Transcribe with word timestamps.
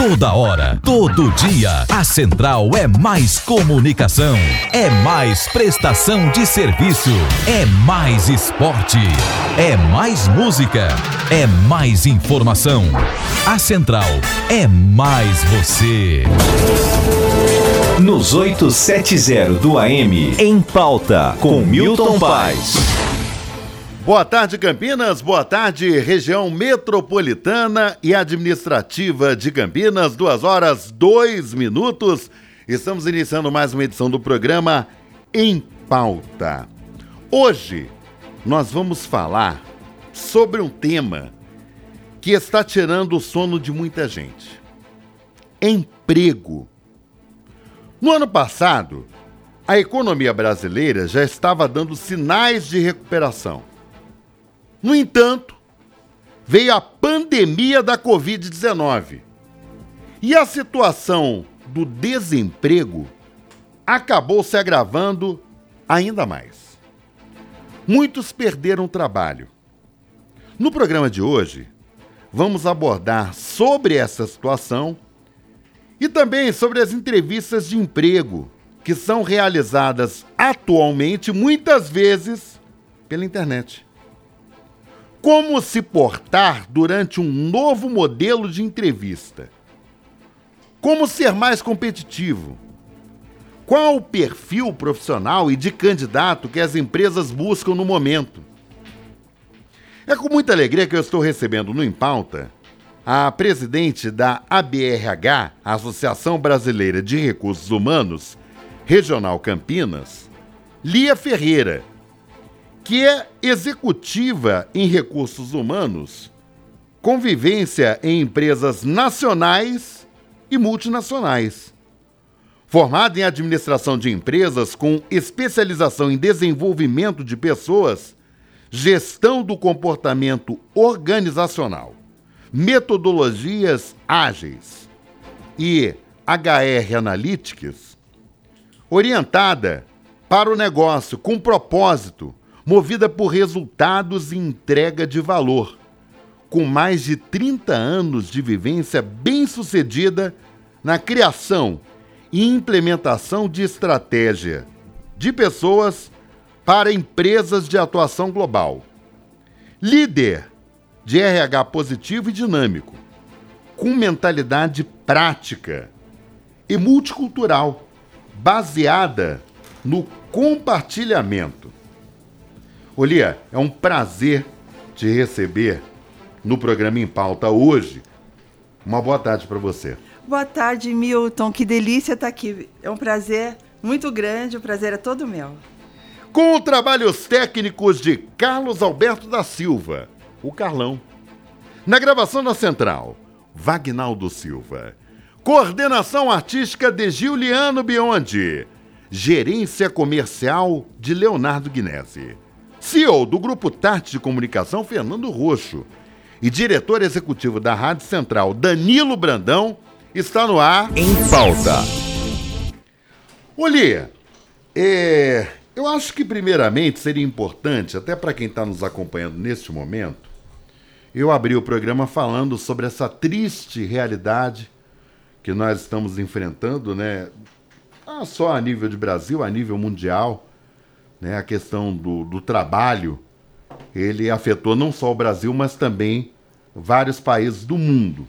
Toda 0.00 0.32
hora, 0.32 0.80
todo 0.82 1.30
dia, 1.32 1.84
a 1.86 2.02
Central 2.02 2.70
é 2.74 2.86
mais 2.86 3.38
comunicação, 3.38 4.34
é 4.72 4.88
mais 5.04 5.46
prestação 5.48 6.30
de 6.30 6.46
serviço, 6.46 7.10
é 7.46 7.66
mais 7.84 8.30
esporte, 8.30 8.96
é 9.58 9.76
mais 9.76 10.26
música, 10.28 10.88
é 11.30 11.46
mais 11.46 12.06
informação. 12.06 12.86
A 13.44 13.58
Central 13.58 14.08
é 14.48 14.66
mais 14.66 15.44
você. 15.44 16.24
Nos 17.98 18.32
870 18.32 19.52
do 19.60 19.78
AM, 19.78 20.34
em 20.38 20.62
pauta, 20.62 21.36
com 21.38 21.60
Milton 21.60 22.18
Paz. 22.18 23.09
Boa 24.04 24.24
tarde, 24.24 24.56
Campinas. 24.56 25.20
Boa 25.20 25.44
tarde, 25.44 25.90
região 25.98 26.50
metropolitana 26.50 27.98
e 28.02 28.14
administrativa 28.14 29.36
de 29.36 29.52
Campinas. 29.52 30.16
Duas 30.16 30.42
horas, 30.42 30.90
dois 30.90 31.52
minutos. 31.52 32.30
Estamos 32.66 33.06
iniciando 33.06 33.52
mais 33.52 33.74
uma 33.74 33.84
edição 33.84 34.08
do 34.08 34.18
programa 34.18 34.88
Em 35.34 35.60
Pauta. 35.86 36.66
Hoje 37.30 37.90
nós 38.44 38.72
vamos 38.72 39.04
falar 39.04 39.62
sobre 40.14 40.62
um 40.62 40.68
tema 40.70 41.30
que 42.22 42.30
está 42.30 42.64
tirando 42.64 43.18
o 43.18 43.20
sono 43.20 43.60
de 43.60 43.70
muita 43.70 44.08
gente: 44.08 44.62
emprego. 45.60 46.66
No 48.00 48.12
ano 48.12 48.26
passado, 48.26 49.04
a 49.68 49.78
economia 49.78 50.32
brasileira 50.32 51.06
já 51.06 51.22
estava 51.22 51.68
dando 51.68 51.94
sinais 51.94 52.66
de 52.66 52.78
recuperação. 52.78 53.69
No 54.82 54.94
entanto, 54.94 55.54
veio 56.46 56.74
a 56.74 56.80
pandemia 56.80 57.82
da 57.82 57.98
Covid-19 57.98 59.20
e 60.22 60.34
a 60.34 60.44
situação 60.46 61.46
do 61.66 61.84
desemprego 61.84 63.06
acabou 63.86 64.42
se 64.42 64.56
agravando 64.56 65.40
ainda 65.88 66.26
mais. 66.26 66.78
Muitos 67.86 68.32
perderam 68.32 68.84
o 68.84 68.88
trabalho. 68.88 69.48
No 70.58 70.70
programa 70.70 71.10
de 71.10 71.22
hoje, 71.22 71.68
vamos 72.32 72.66
abordar 72.66 73.34
sobre 73.34 73.96
essa 73.96 74.26
situação 74.26 74.96
e 76.00 76.08
também 76.08 76.52
sobre 76.52 76.80
as 76.80 76.92
entrevistas 76.92 77.68
de 77.68 77.76
emprego 77.76 78.50
que 78.82 78.94
são 78.94 79.22
realizadas 79.22 80.24
atualmente, 80.38 81.32
muitas 81.32 81.90
vezes, 81.90 82.58
pela 83.08 83.24
internet. 83.24 83.86
Como 85.22 85.60
se 85.60 85.82
portar 85.82 86.66
durante 86.70 87.20
um 87.20 87.30
novo 87.30 87.90
modelo 87.90 88.50
de 88.50 88.62
entrevista? 88.62 89.50
Como 90.80 91.06
ser 91.06 91.32
mais 91.32 91.60
competitivo? 91.60 92.56
Qual 93.66 93.96
o 93.96 94.00
perfil 94.00 94.72
profissional 94.72 95.50
e 95.50 95.56
de 95.56 95.70
candidato 95.70 96.48
que 96.48 96.58
as 96.58 96.74
empresas 96.74 97.30
buscam 97.30 97.74
no 97.74 97.84
momento? 97.84 98.42
É 100.06 100.16
com 100.16 100.32
muita 100.32 100.54
alegria 100.54 100.86
que 100.86 100.96
eu 100.96 101.00
estou 101.00 101.20
recebendo 101.20 101.74
no 101.74 101.84
Em 101.84 101.92
Pauta 101.92 102.50
a 103.04 103.30
presidente 103.30 104.10
da 104.10 104.42
ABRH, 104.48 105.52
Associação 105.64 106.38
Brasileira 106.38 107.02
de 107.02 107.18
Recursos 107.18 107.70
Humanos, 107.70 108.38
Regional 108.84 109.38
Campinas, 109.38 110.30
Lia 110.84 111.14
Ferreira, 111.16 111.82
que 112.90 113.06
é 113.06 113.28
executiva 113.40 114.66
em 114.74 114.88
recursos 114.88 115.54
humanos, 115.54 116.28
convivência 117.00 118.00
em 118.02 118.20
empresas 118.20 118.82
nacionais 118.82 120.08
e 120.50 120.58
multinacionais. 120.58 121.72
Formada 122.66 123.20
em 123.20 123.22
administração 123.22 123.96
de 123.96 124.10
empresas 124.10 124.74
com 124.74 125.00
especialização 125.08 126.10
em 126.10 126.18
desenvolvimento 126.18 127.22
de 127.22 127.36
pessoas, 127.36 128.16
gestão 128.72 129.44
do 129.44 129.56
comportamento 129.56 130.58
organizacional, 130.74 131.94
metodologias 132.52 133.94
ágeis 134.08 134.88
e 135.56 135.94
HR 136.26 136.96
Analytics, 136.96 137.96
orientada 138.90 139.86
para 140.28 140.50
o 140.50 140.56
negócio 140.56 141.16
com 141.16 141.38
propósito 141.38 142.34
movida 142.70 143.08
por 143.08 143.26
resultados 143.26 144.30
e 144.30 144.38
entrega 144.38 145.04
de 145.04 145.20
valor. 145.20 145.76
Com 146.48 146.64
mais 146.64 147.02
de 147.02 147.16
30 147.16 147.74
anos 147.74 148.30
de 148.30 148.40
vivência 148.40 149.02
bem-sucedida 149.02 150.32
na 150.82 150.96
criação 150.96 151.80
e 152.30 152.46
implementação 152.46 153.48
de 153.48 153.64
estratégia 153.64 154.68
de 155.18 155.32
pessoas 155.32 156.12
para 156.64 156.92
empresas 156.92 157.68
de 157.68 157.76
atuação 157.76 158.30
global. 158.30 158.84
Líder 159.82 160.48
de 161.04 161.20
RH 161.20 161.64
positivo 161.64 162.30
e 162.30 162.32
dinâmico, 162.32 162.94
com 163.76 163.92
mentalidade 163.92 164.84
prática 164.84 165.90
e 166.68 166.76
multicultural, 166.76 167.84
baseada 168.32 169.42
no 169.84 170.04
compartilhamento. 170.30 171.79
Olia, 173.00 173.38
é 173.50 173.56
um 173.56 173.66
prazer 173.66 174.44
te 174.94 175.10
receber 175.10 175.80
no 176.44 176.58
programa 176.58 176.98
Em 176.98 177.06
Pauta 177.06 177.48
hoje. 177.48 178.02
Uma 178.84 179.00
boa 179.00 179.18
tarde 179.18 179.46
para 179.46 179.56
você. 179.56 179.96
Boa 180.28 180.44
tarde, 180.44 180.92
Milton. 180.92 181.50
Que 181.50 181.64
delícia 181.64 182.12
estar 182.12 182.26
aqui. 182.26 182.68
É 182.82 182.90
um 182.90 182.98
prazer 182.98 183.56
muito 183.82 184.12
grande, 184.12 184.58
o 184.58 184.60
prazer 184.60 184.92
é 184.92 184.98
todo 184.98 185.26
meu. 185.26 185.56
Com 186.30 186.60
trabalhos 186.60 187.24
técnicos 187.24 188.02
de 188.02 188.18
Carlos 188.36 188.82
Alberto 188.82 189.28
da 189.28 189.42
Silva, 189.42 190.06
o 190.42 190.52
Carlão. 190.52 191.00
Na 191.86 191.98
gravação 191.98 192.44
da 192.44 192.52
Central, 192.52 193.16
Vagnaldo 193.54 194.28
Silva. 194.28 194.94
Coordenação 195.42 196.30
artística 196.30 196.92
de 196.92 197.10
Giuliano 197.10 197.82
Biondi. 197.82 198.66
Gerência 199.10 199.88
comercial 199.88 200.84
de 200.98 201.14
Leonardo 201.14 201.70
Guinese. 201.70 202.36
CEO 202.80 203.26
do 203.26 203.38
Grupo 203.38 203.70
Tarte 203.70 204.12
de 204.12 204.18
Comunicação, 204.18 204.82
Fernando 204.82 205.30
Roxo, 205.30 205.86
e 206.40 206.48
diretor 206.48 207.02
executivo 207.02 207.60
da 207.60 207.74
Rádio 207.74 208.06
Central, 208.06 208.54
Danilo 208.54 209.16
Brandão, 209.16 209.76
está 210.14 210.46
no 210.46 210.58
ar. 210.58 210.90
Em 210.96 211.14
pauta. 211.28 211.76
Olia, 213.56 214.10
é, 214.74 215.46
eu 215.76 215.86
acho 215.86 216.14
que 216.14 216.24
primeiramente 216.24 216.98
seria 216.98 217.22
importante, 217.22 217.96
até 217.96 218.16
para 218.16 218.32
quem 218.32 218.46
está 218.46 218.64
nos 218.64 218.82
acompanhando 218.82 219.36
neste 219.36 219.70
momento, 219.70 220.30
eu 221.14 221.30
abri 221.30 221.54
o 221.54 221.62
programa 221.62 222.06
falando 222.06 222.56
sobre 222.56 222.86
essa 222.86 223.08
triste 223.08 223.84
realidade 223.84 224.70
que 225.42 225.52
nós 225.52 225.80
estamos 225.80 226.18
enfrentando, 226.18 226.94
né? 226.94 227.28
Não 228.06 228.24
só 228.24 228.54
a 228.54 228.60
nível 228.60 228.88
de 228.88 228.96
Brasil, 228.96 229.42
a 229.42 229.50
nível 229.50 229.76
mundial 229.76 230.49
né, 231.20 231.36
a 231.36 231.42
questão 231.42 231.94
do, 231.94 232.24
do 232.24 232.40
trabalho, 232.40 233.18
ele 233.94 234.30
afetou 234.30 234.74
não 234.74 234.90
só 234.90 235.12
o 235.12 235.14
Brasil, 235.14 235.52
mas 235.52 235.74
também 235.74 236.32
vários 236.74 237.20
países 237.20 237.64
do 237.64 237.76
mundo. 237.76 238.26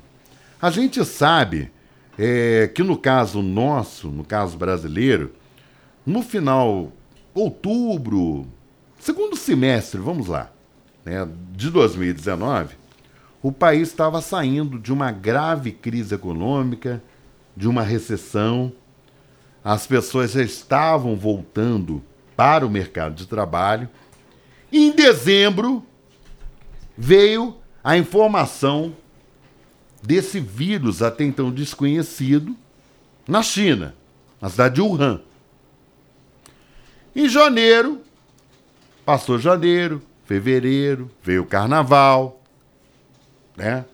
A 0.62 0.70
gente 0.70 1.04
sabe 1.06 1.72
é, 2.18 2.70
que 2.74 2.84
no 2.84 2.98
caso 2.98 3.42
nosso, 3.42 4.10
no 4.10 4.24
caso 4.24 4.58
brasileiro, 4.58 5.32
no 6.06 6.22
final 6.22 6.92
outubro, 7.34 8.46
segundo 9.00 9.36
semestre, 9.36 10.00
vamos 10.00 10.28
lá, 10.28 10.52
né, 11.06 11.28
de 11.52 11.70
2019, 11.70 12.76
o 13.42 13.52
país 13.52 13.88
estava 13.88 14.22
saindo 14.22 14.78
de 14.78 14.94
uma 14.94 15.12
grave 15.12 15.72
crise 15.72 16.14
econômica, 16.14 17.02
de 17.56 17.68
uma 17.68 17.82
recessão, 17.82 18.72
as 19.64 19.88
pessoas 19.88 20.32
já 20.32 20.44
estavam 20.44 21.16
voltando 21.16 22.04
para 22.36 22.66
o 22.66 22.70
mercado 22.70 23.16
de 23.16 23.26
trabalho. 23.26 23.90
Em 24.72 24.92
dezembro, 24.92 25.86
veio 26.98 27.56
a 27.84 27.98
informação 27.98 28.96
desse 30.02 30.40
vírus 30.40 31.02
até 31.02 31.24
então 31.24 31.52
desconhecido 31.52 32.56
na 33.28 33.44
China, 33.44 33.96
na 34.40 34.50
cidade 34.50 34.76
de 34.76 34.82
Wuhan. 34.82 35.22
Em 37.16 37.28
janeiro, 37.28 38.02
passou 39.06 39.38
janeiro, 39.38 40.02
fevereiro, 40.26 41.12
veio 41.22 41.44
o 41.44 41.46
carnaval, 41.46 42.42
né? 43.56 43.86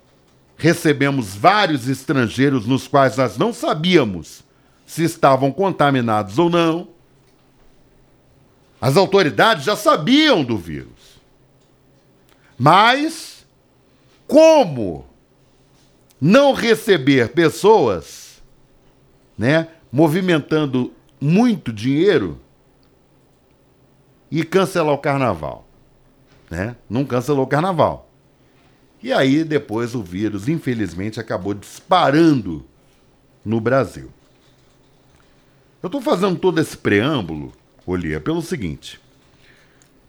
Recebemos 0.57 1.35
vários 1.35 1.87
estrangeiros 1.87 2.65
nos 2.65 2.87
quais 2.87 3.17
nós 3.17 3.37
não 3.37 3.53
sabíamos 3.53 4.43
se 4.85 5.03
estavam 5.03 5.51
contaminados 5.51 6.39
ou 6.39 6.49
não. 6.49 6.87
As 8.79 8.95
autoridades 8.95 9.63
já 9.63 9.75
sabiam 9.75 10.43
do 10.43 10.57
vírus. 10.57 11.19
Mas, 12.57 13.45
como 14.27 15.05
não 16.19 16.53
receber 16.53 17.33
pessoas, 17.33 18.41
né, 19.37 19.67
movimentando 19.91 20.91
muito 21.19 21.71
dinheiro 21.71 22.39
e 24.29 24.43
cancelar 24.43 24.93
o 24.93 24.97
carnaval, 24.97 25.65
né? 26.49 26.75
Não 26.89 27.05
cancelou 27.05 27.45
o 27.45 27.47
carnaval. 27.47 28.09
E 29.01 29.13
aí 29.13 29.43
depois 29.43 29.95
o 29.95 30.01
vírus, 30.01 30.47
infelizmente, 30.47 31.19
acabou 31.19 31.53
disparando 31.53 32.65
no 33.45 33.61
Brasil. 33.61 34.11
Eu 35.81 35.87
estou 35.87 36.01
fazendo 36.01 36.37
todo 36.37 36.59
esse 36.59 36.75
preâmbulo, 36.75 37.53
Olia, 37.87 38.19
pelo 38.19 38.41
seguinte. 38.41 38.99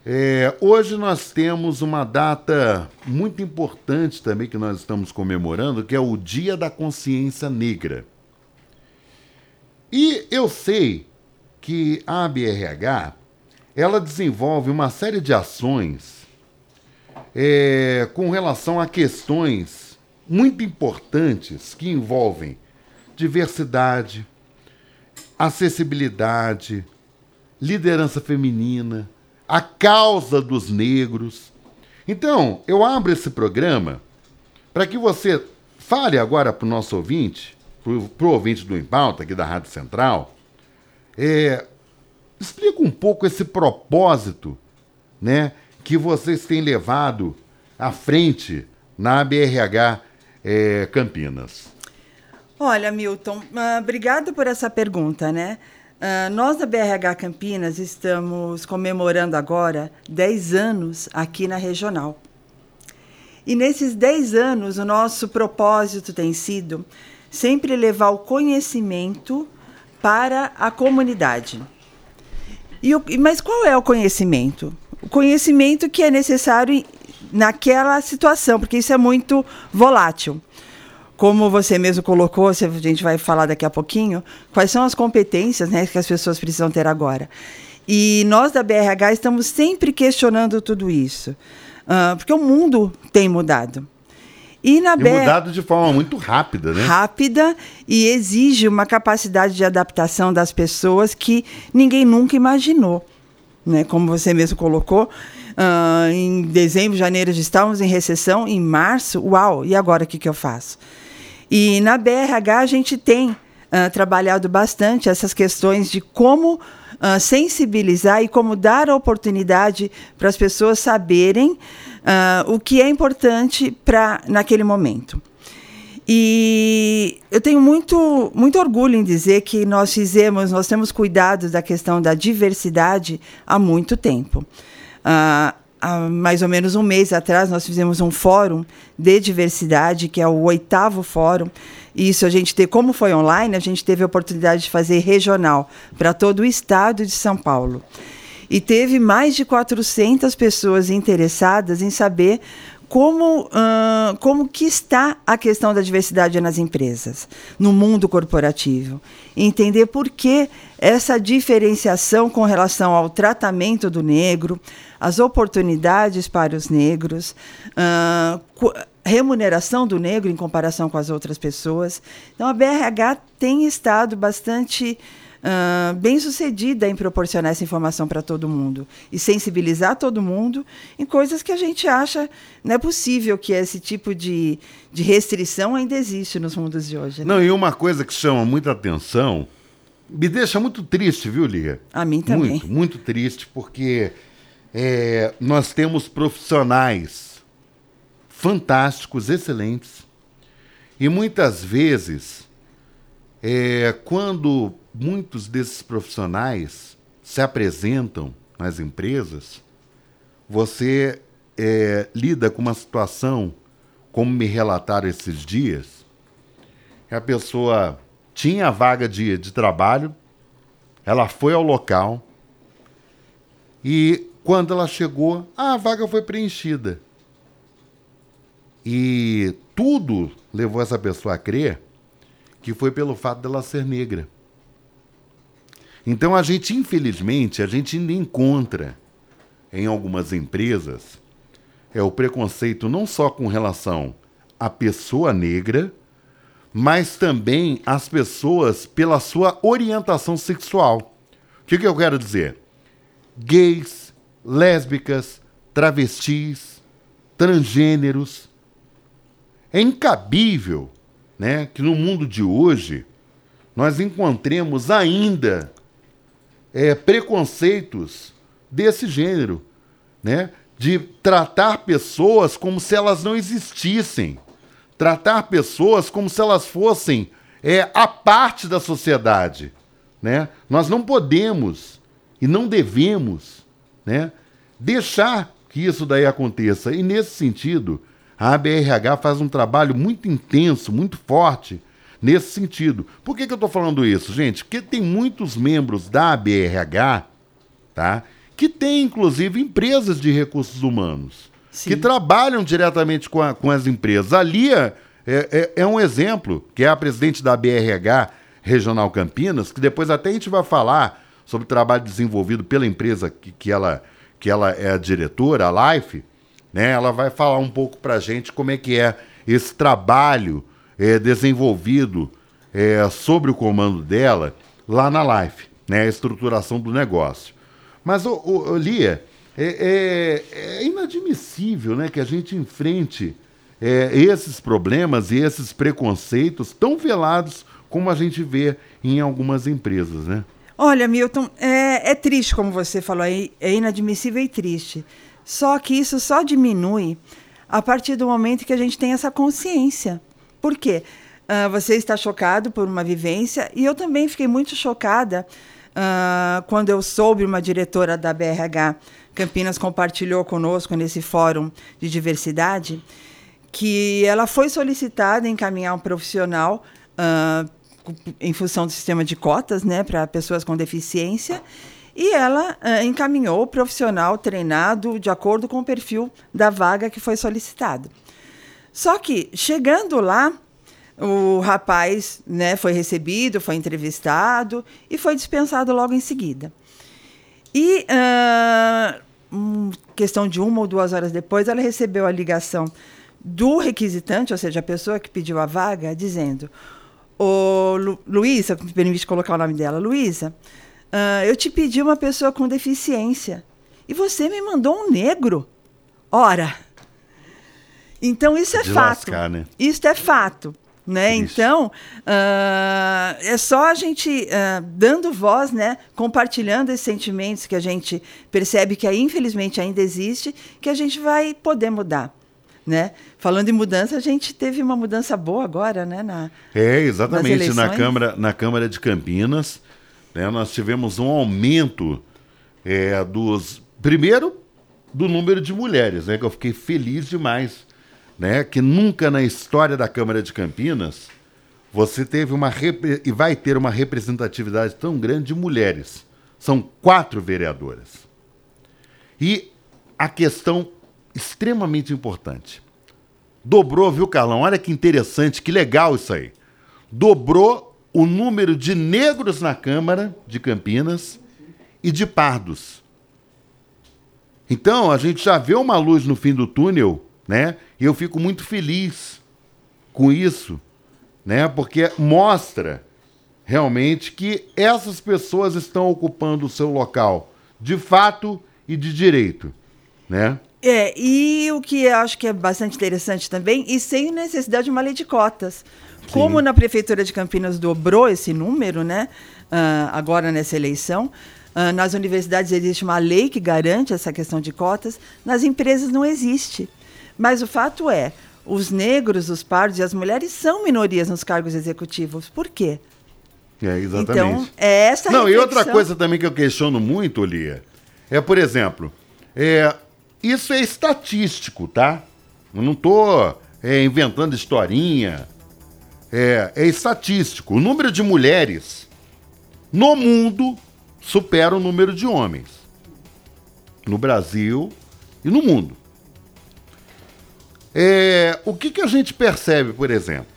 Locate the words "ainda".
185.75-185.95, 237.97-238.13, 264.91-265.71, 419.81-420.01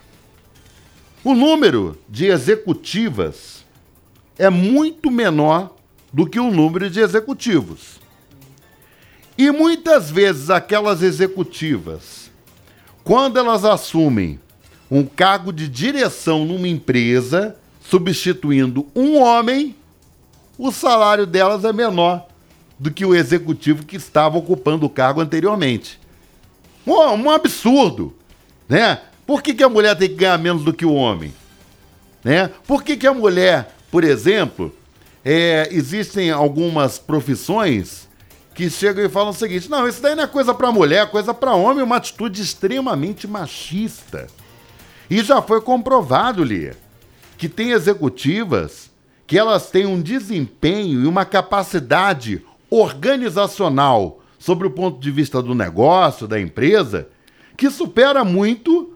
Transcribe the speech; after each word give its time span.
O 1.24 1.34
número 1.34 1.98
de 2.08 2.26
executivas 2.26 3.64
é 4.38 4.50
muito 4.50 5.10
menor 5.10 5.74
do 6.12 6.26
que 6.26 6.38
o 6.38 6.50
número 6.50 6.90
de 6.90 7.00
executivos. 7.00 8.00
E 9.38 9.50
muitas 9.50 10.10
vezes 10.10 10.50
aquelas 10.50 11.02
executivas, 11.02 12.30
quando 13.02 13.38
elas 13.38 13.64
assumem 13.64 14.38
um 14.90 15.04
cargo 15.04 15.52
de 15.52 15.68
direção 15.68 16.44
numa 16.44 16.68
empresa, 16.68 17.56
substituindo 17.80 18.86
um 18.94 19.18
homem, 19.18 19.74
o 20.58 20.70
salário 20.70 21.26
delas 21.26 21.64
é 21.64 21.72
menor 21.72 22.26
do 22.78 22.90
que 22.90 23.04
o 23.04 23.14
executivo 23.14 23.86
que 23.86 23.96
estava 23.96 24.36
ocupando 24.36 24.84
o 24.84 24.90
cargo 24.90 25.20
anteriormente. 25.20 26.01
Um, 26.86 26.92
um 26.92 27.30
absurdo, 27.30 28.14
né? 28.68 29.00
Por 29.26 29.42
que, 29.42 29.54
que 29.54 29.62
a 29.62 29.68
mulher 29.68 29.96
tem 29.96 30.08
que 30.08 30.16
ganhar 30.16 30.38
menos 30.38 30.64
do 30.64 30.72
que 30.72 30.84
o 30.84 30.94
homem? 30.94 31.32
Né? 32.24 32.50
Por 32.66 32.82
que, 32.82 32.96
que 32.96 33.06
a 33.06 33.14
mulher, 33.14 33.74
por 33.90 34.04
exemplo, 34.04 34.74
é, 35.24 35.68
existem 35.70 36.30
algumas 36.30 36.98
profissões 36.98 38.08
que 38.54 38.68
chegam 38.68 39.04
e 39.04 39.08
falam 39.08 39.30
o 39.30 39.34
seguinte: 39.34 39.70
não, 39.70 39.88
isso 39.88 40.02
daí 40.02 40.14
não 40.14 40.24
é 40.24 40.26
coisa 40.26 40.52
para 40.52 40.72
mulher, 40.72 41.04
é 41.04 41.06
coisa 41.06 41.32
para 41.32 41.54
homem, 41.54 41.82
uma 41.82 41.96
atitude 41.96 42.42
extremamente 42.42 43.26
machista. 43.26 44.26
E 45.08 45.22
já 45.22 45.42
foi 45.42 45.60
comprovado, 45.60 46.42
Lia, 46.42 46.76
que 47.36 47.48
tem 47.48 47.70
executivas 47.70 48.90
que 49.26 49.38
elas 49.38 49.70
têm 49.70 49.86
um 49.86 50.00
desempenho 50.00 51.02
e 51.02 51.06
uma 51.06 51.24
capacidade 51.24 52.42
organizacional 52.70 54.21
sobre 54.42 54.66
o 54.66 54.70
ponto 54.72 54.98
de 54.98 55.08
vista 55.08 55.40
do 55.40 55.54
negócio, 55.54 56.26
da 56.26 56.40
empresa, 56.40 57.08
que 57.56 57.70
supera 57.70 58.24
muito 58.24 58.92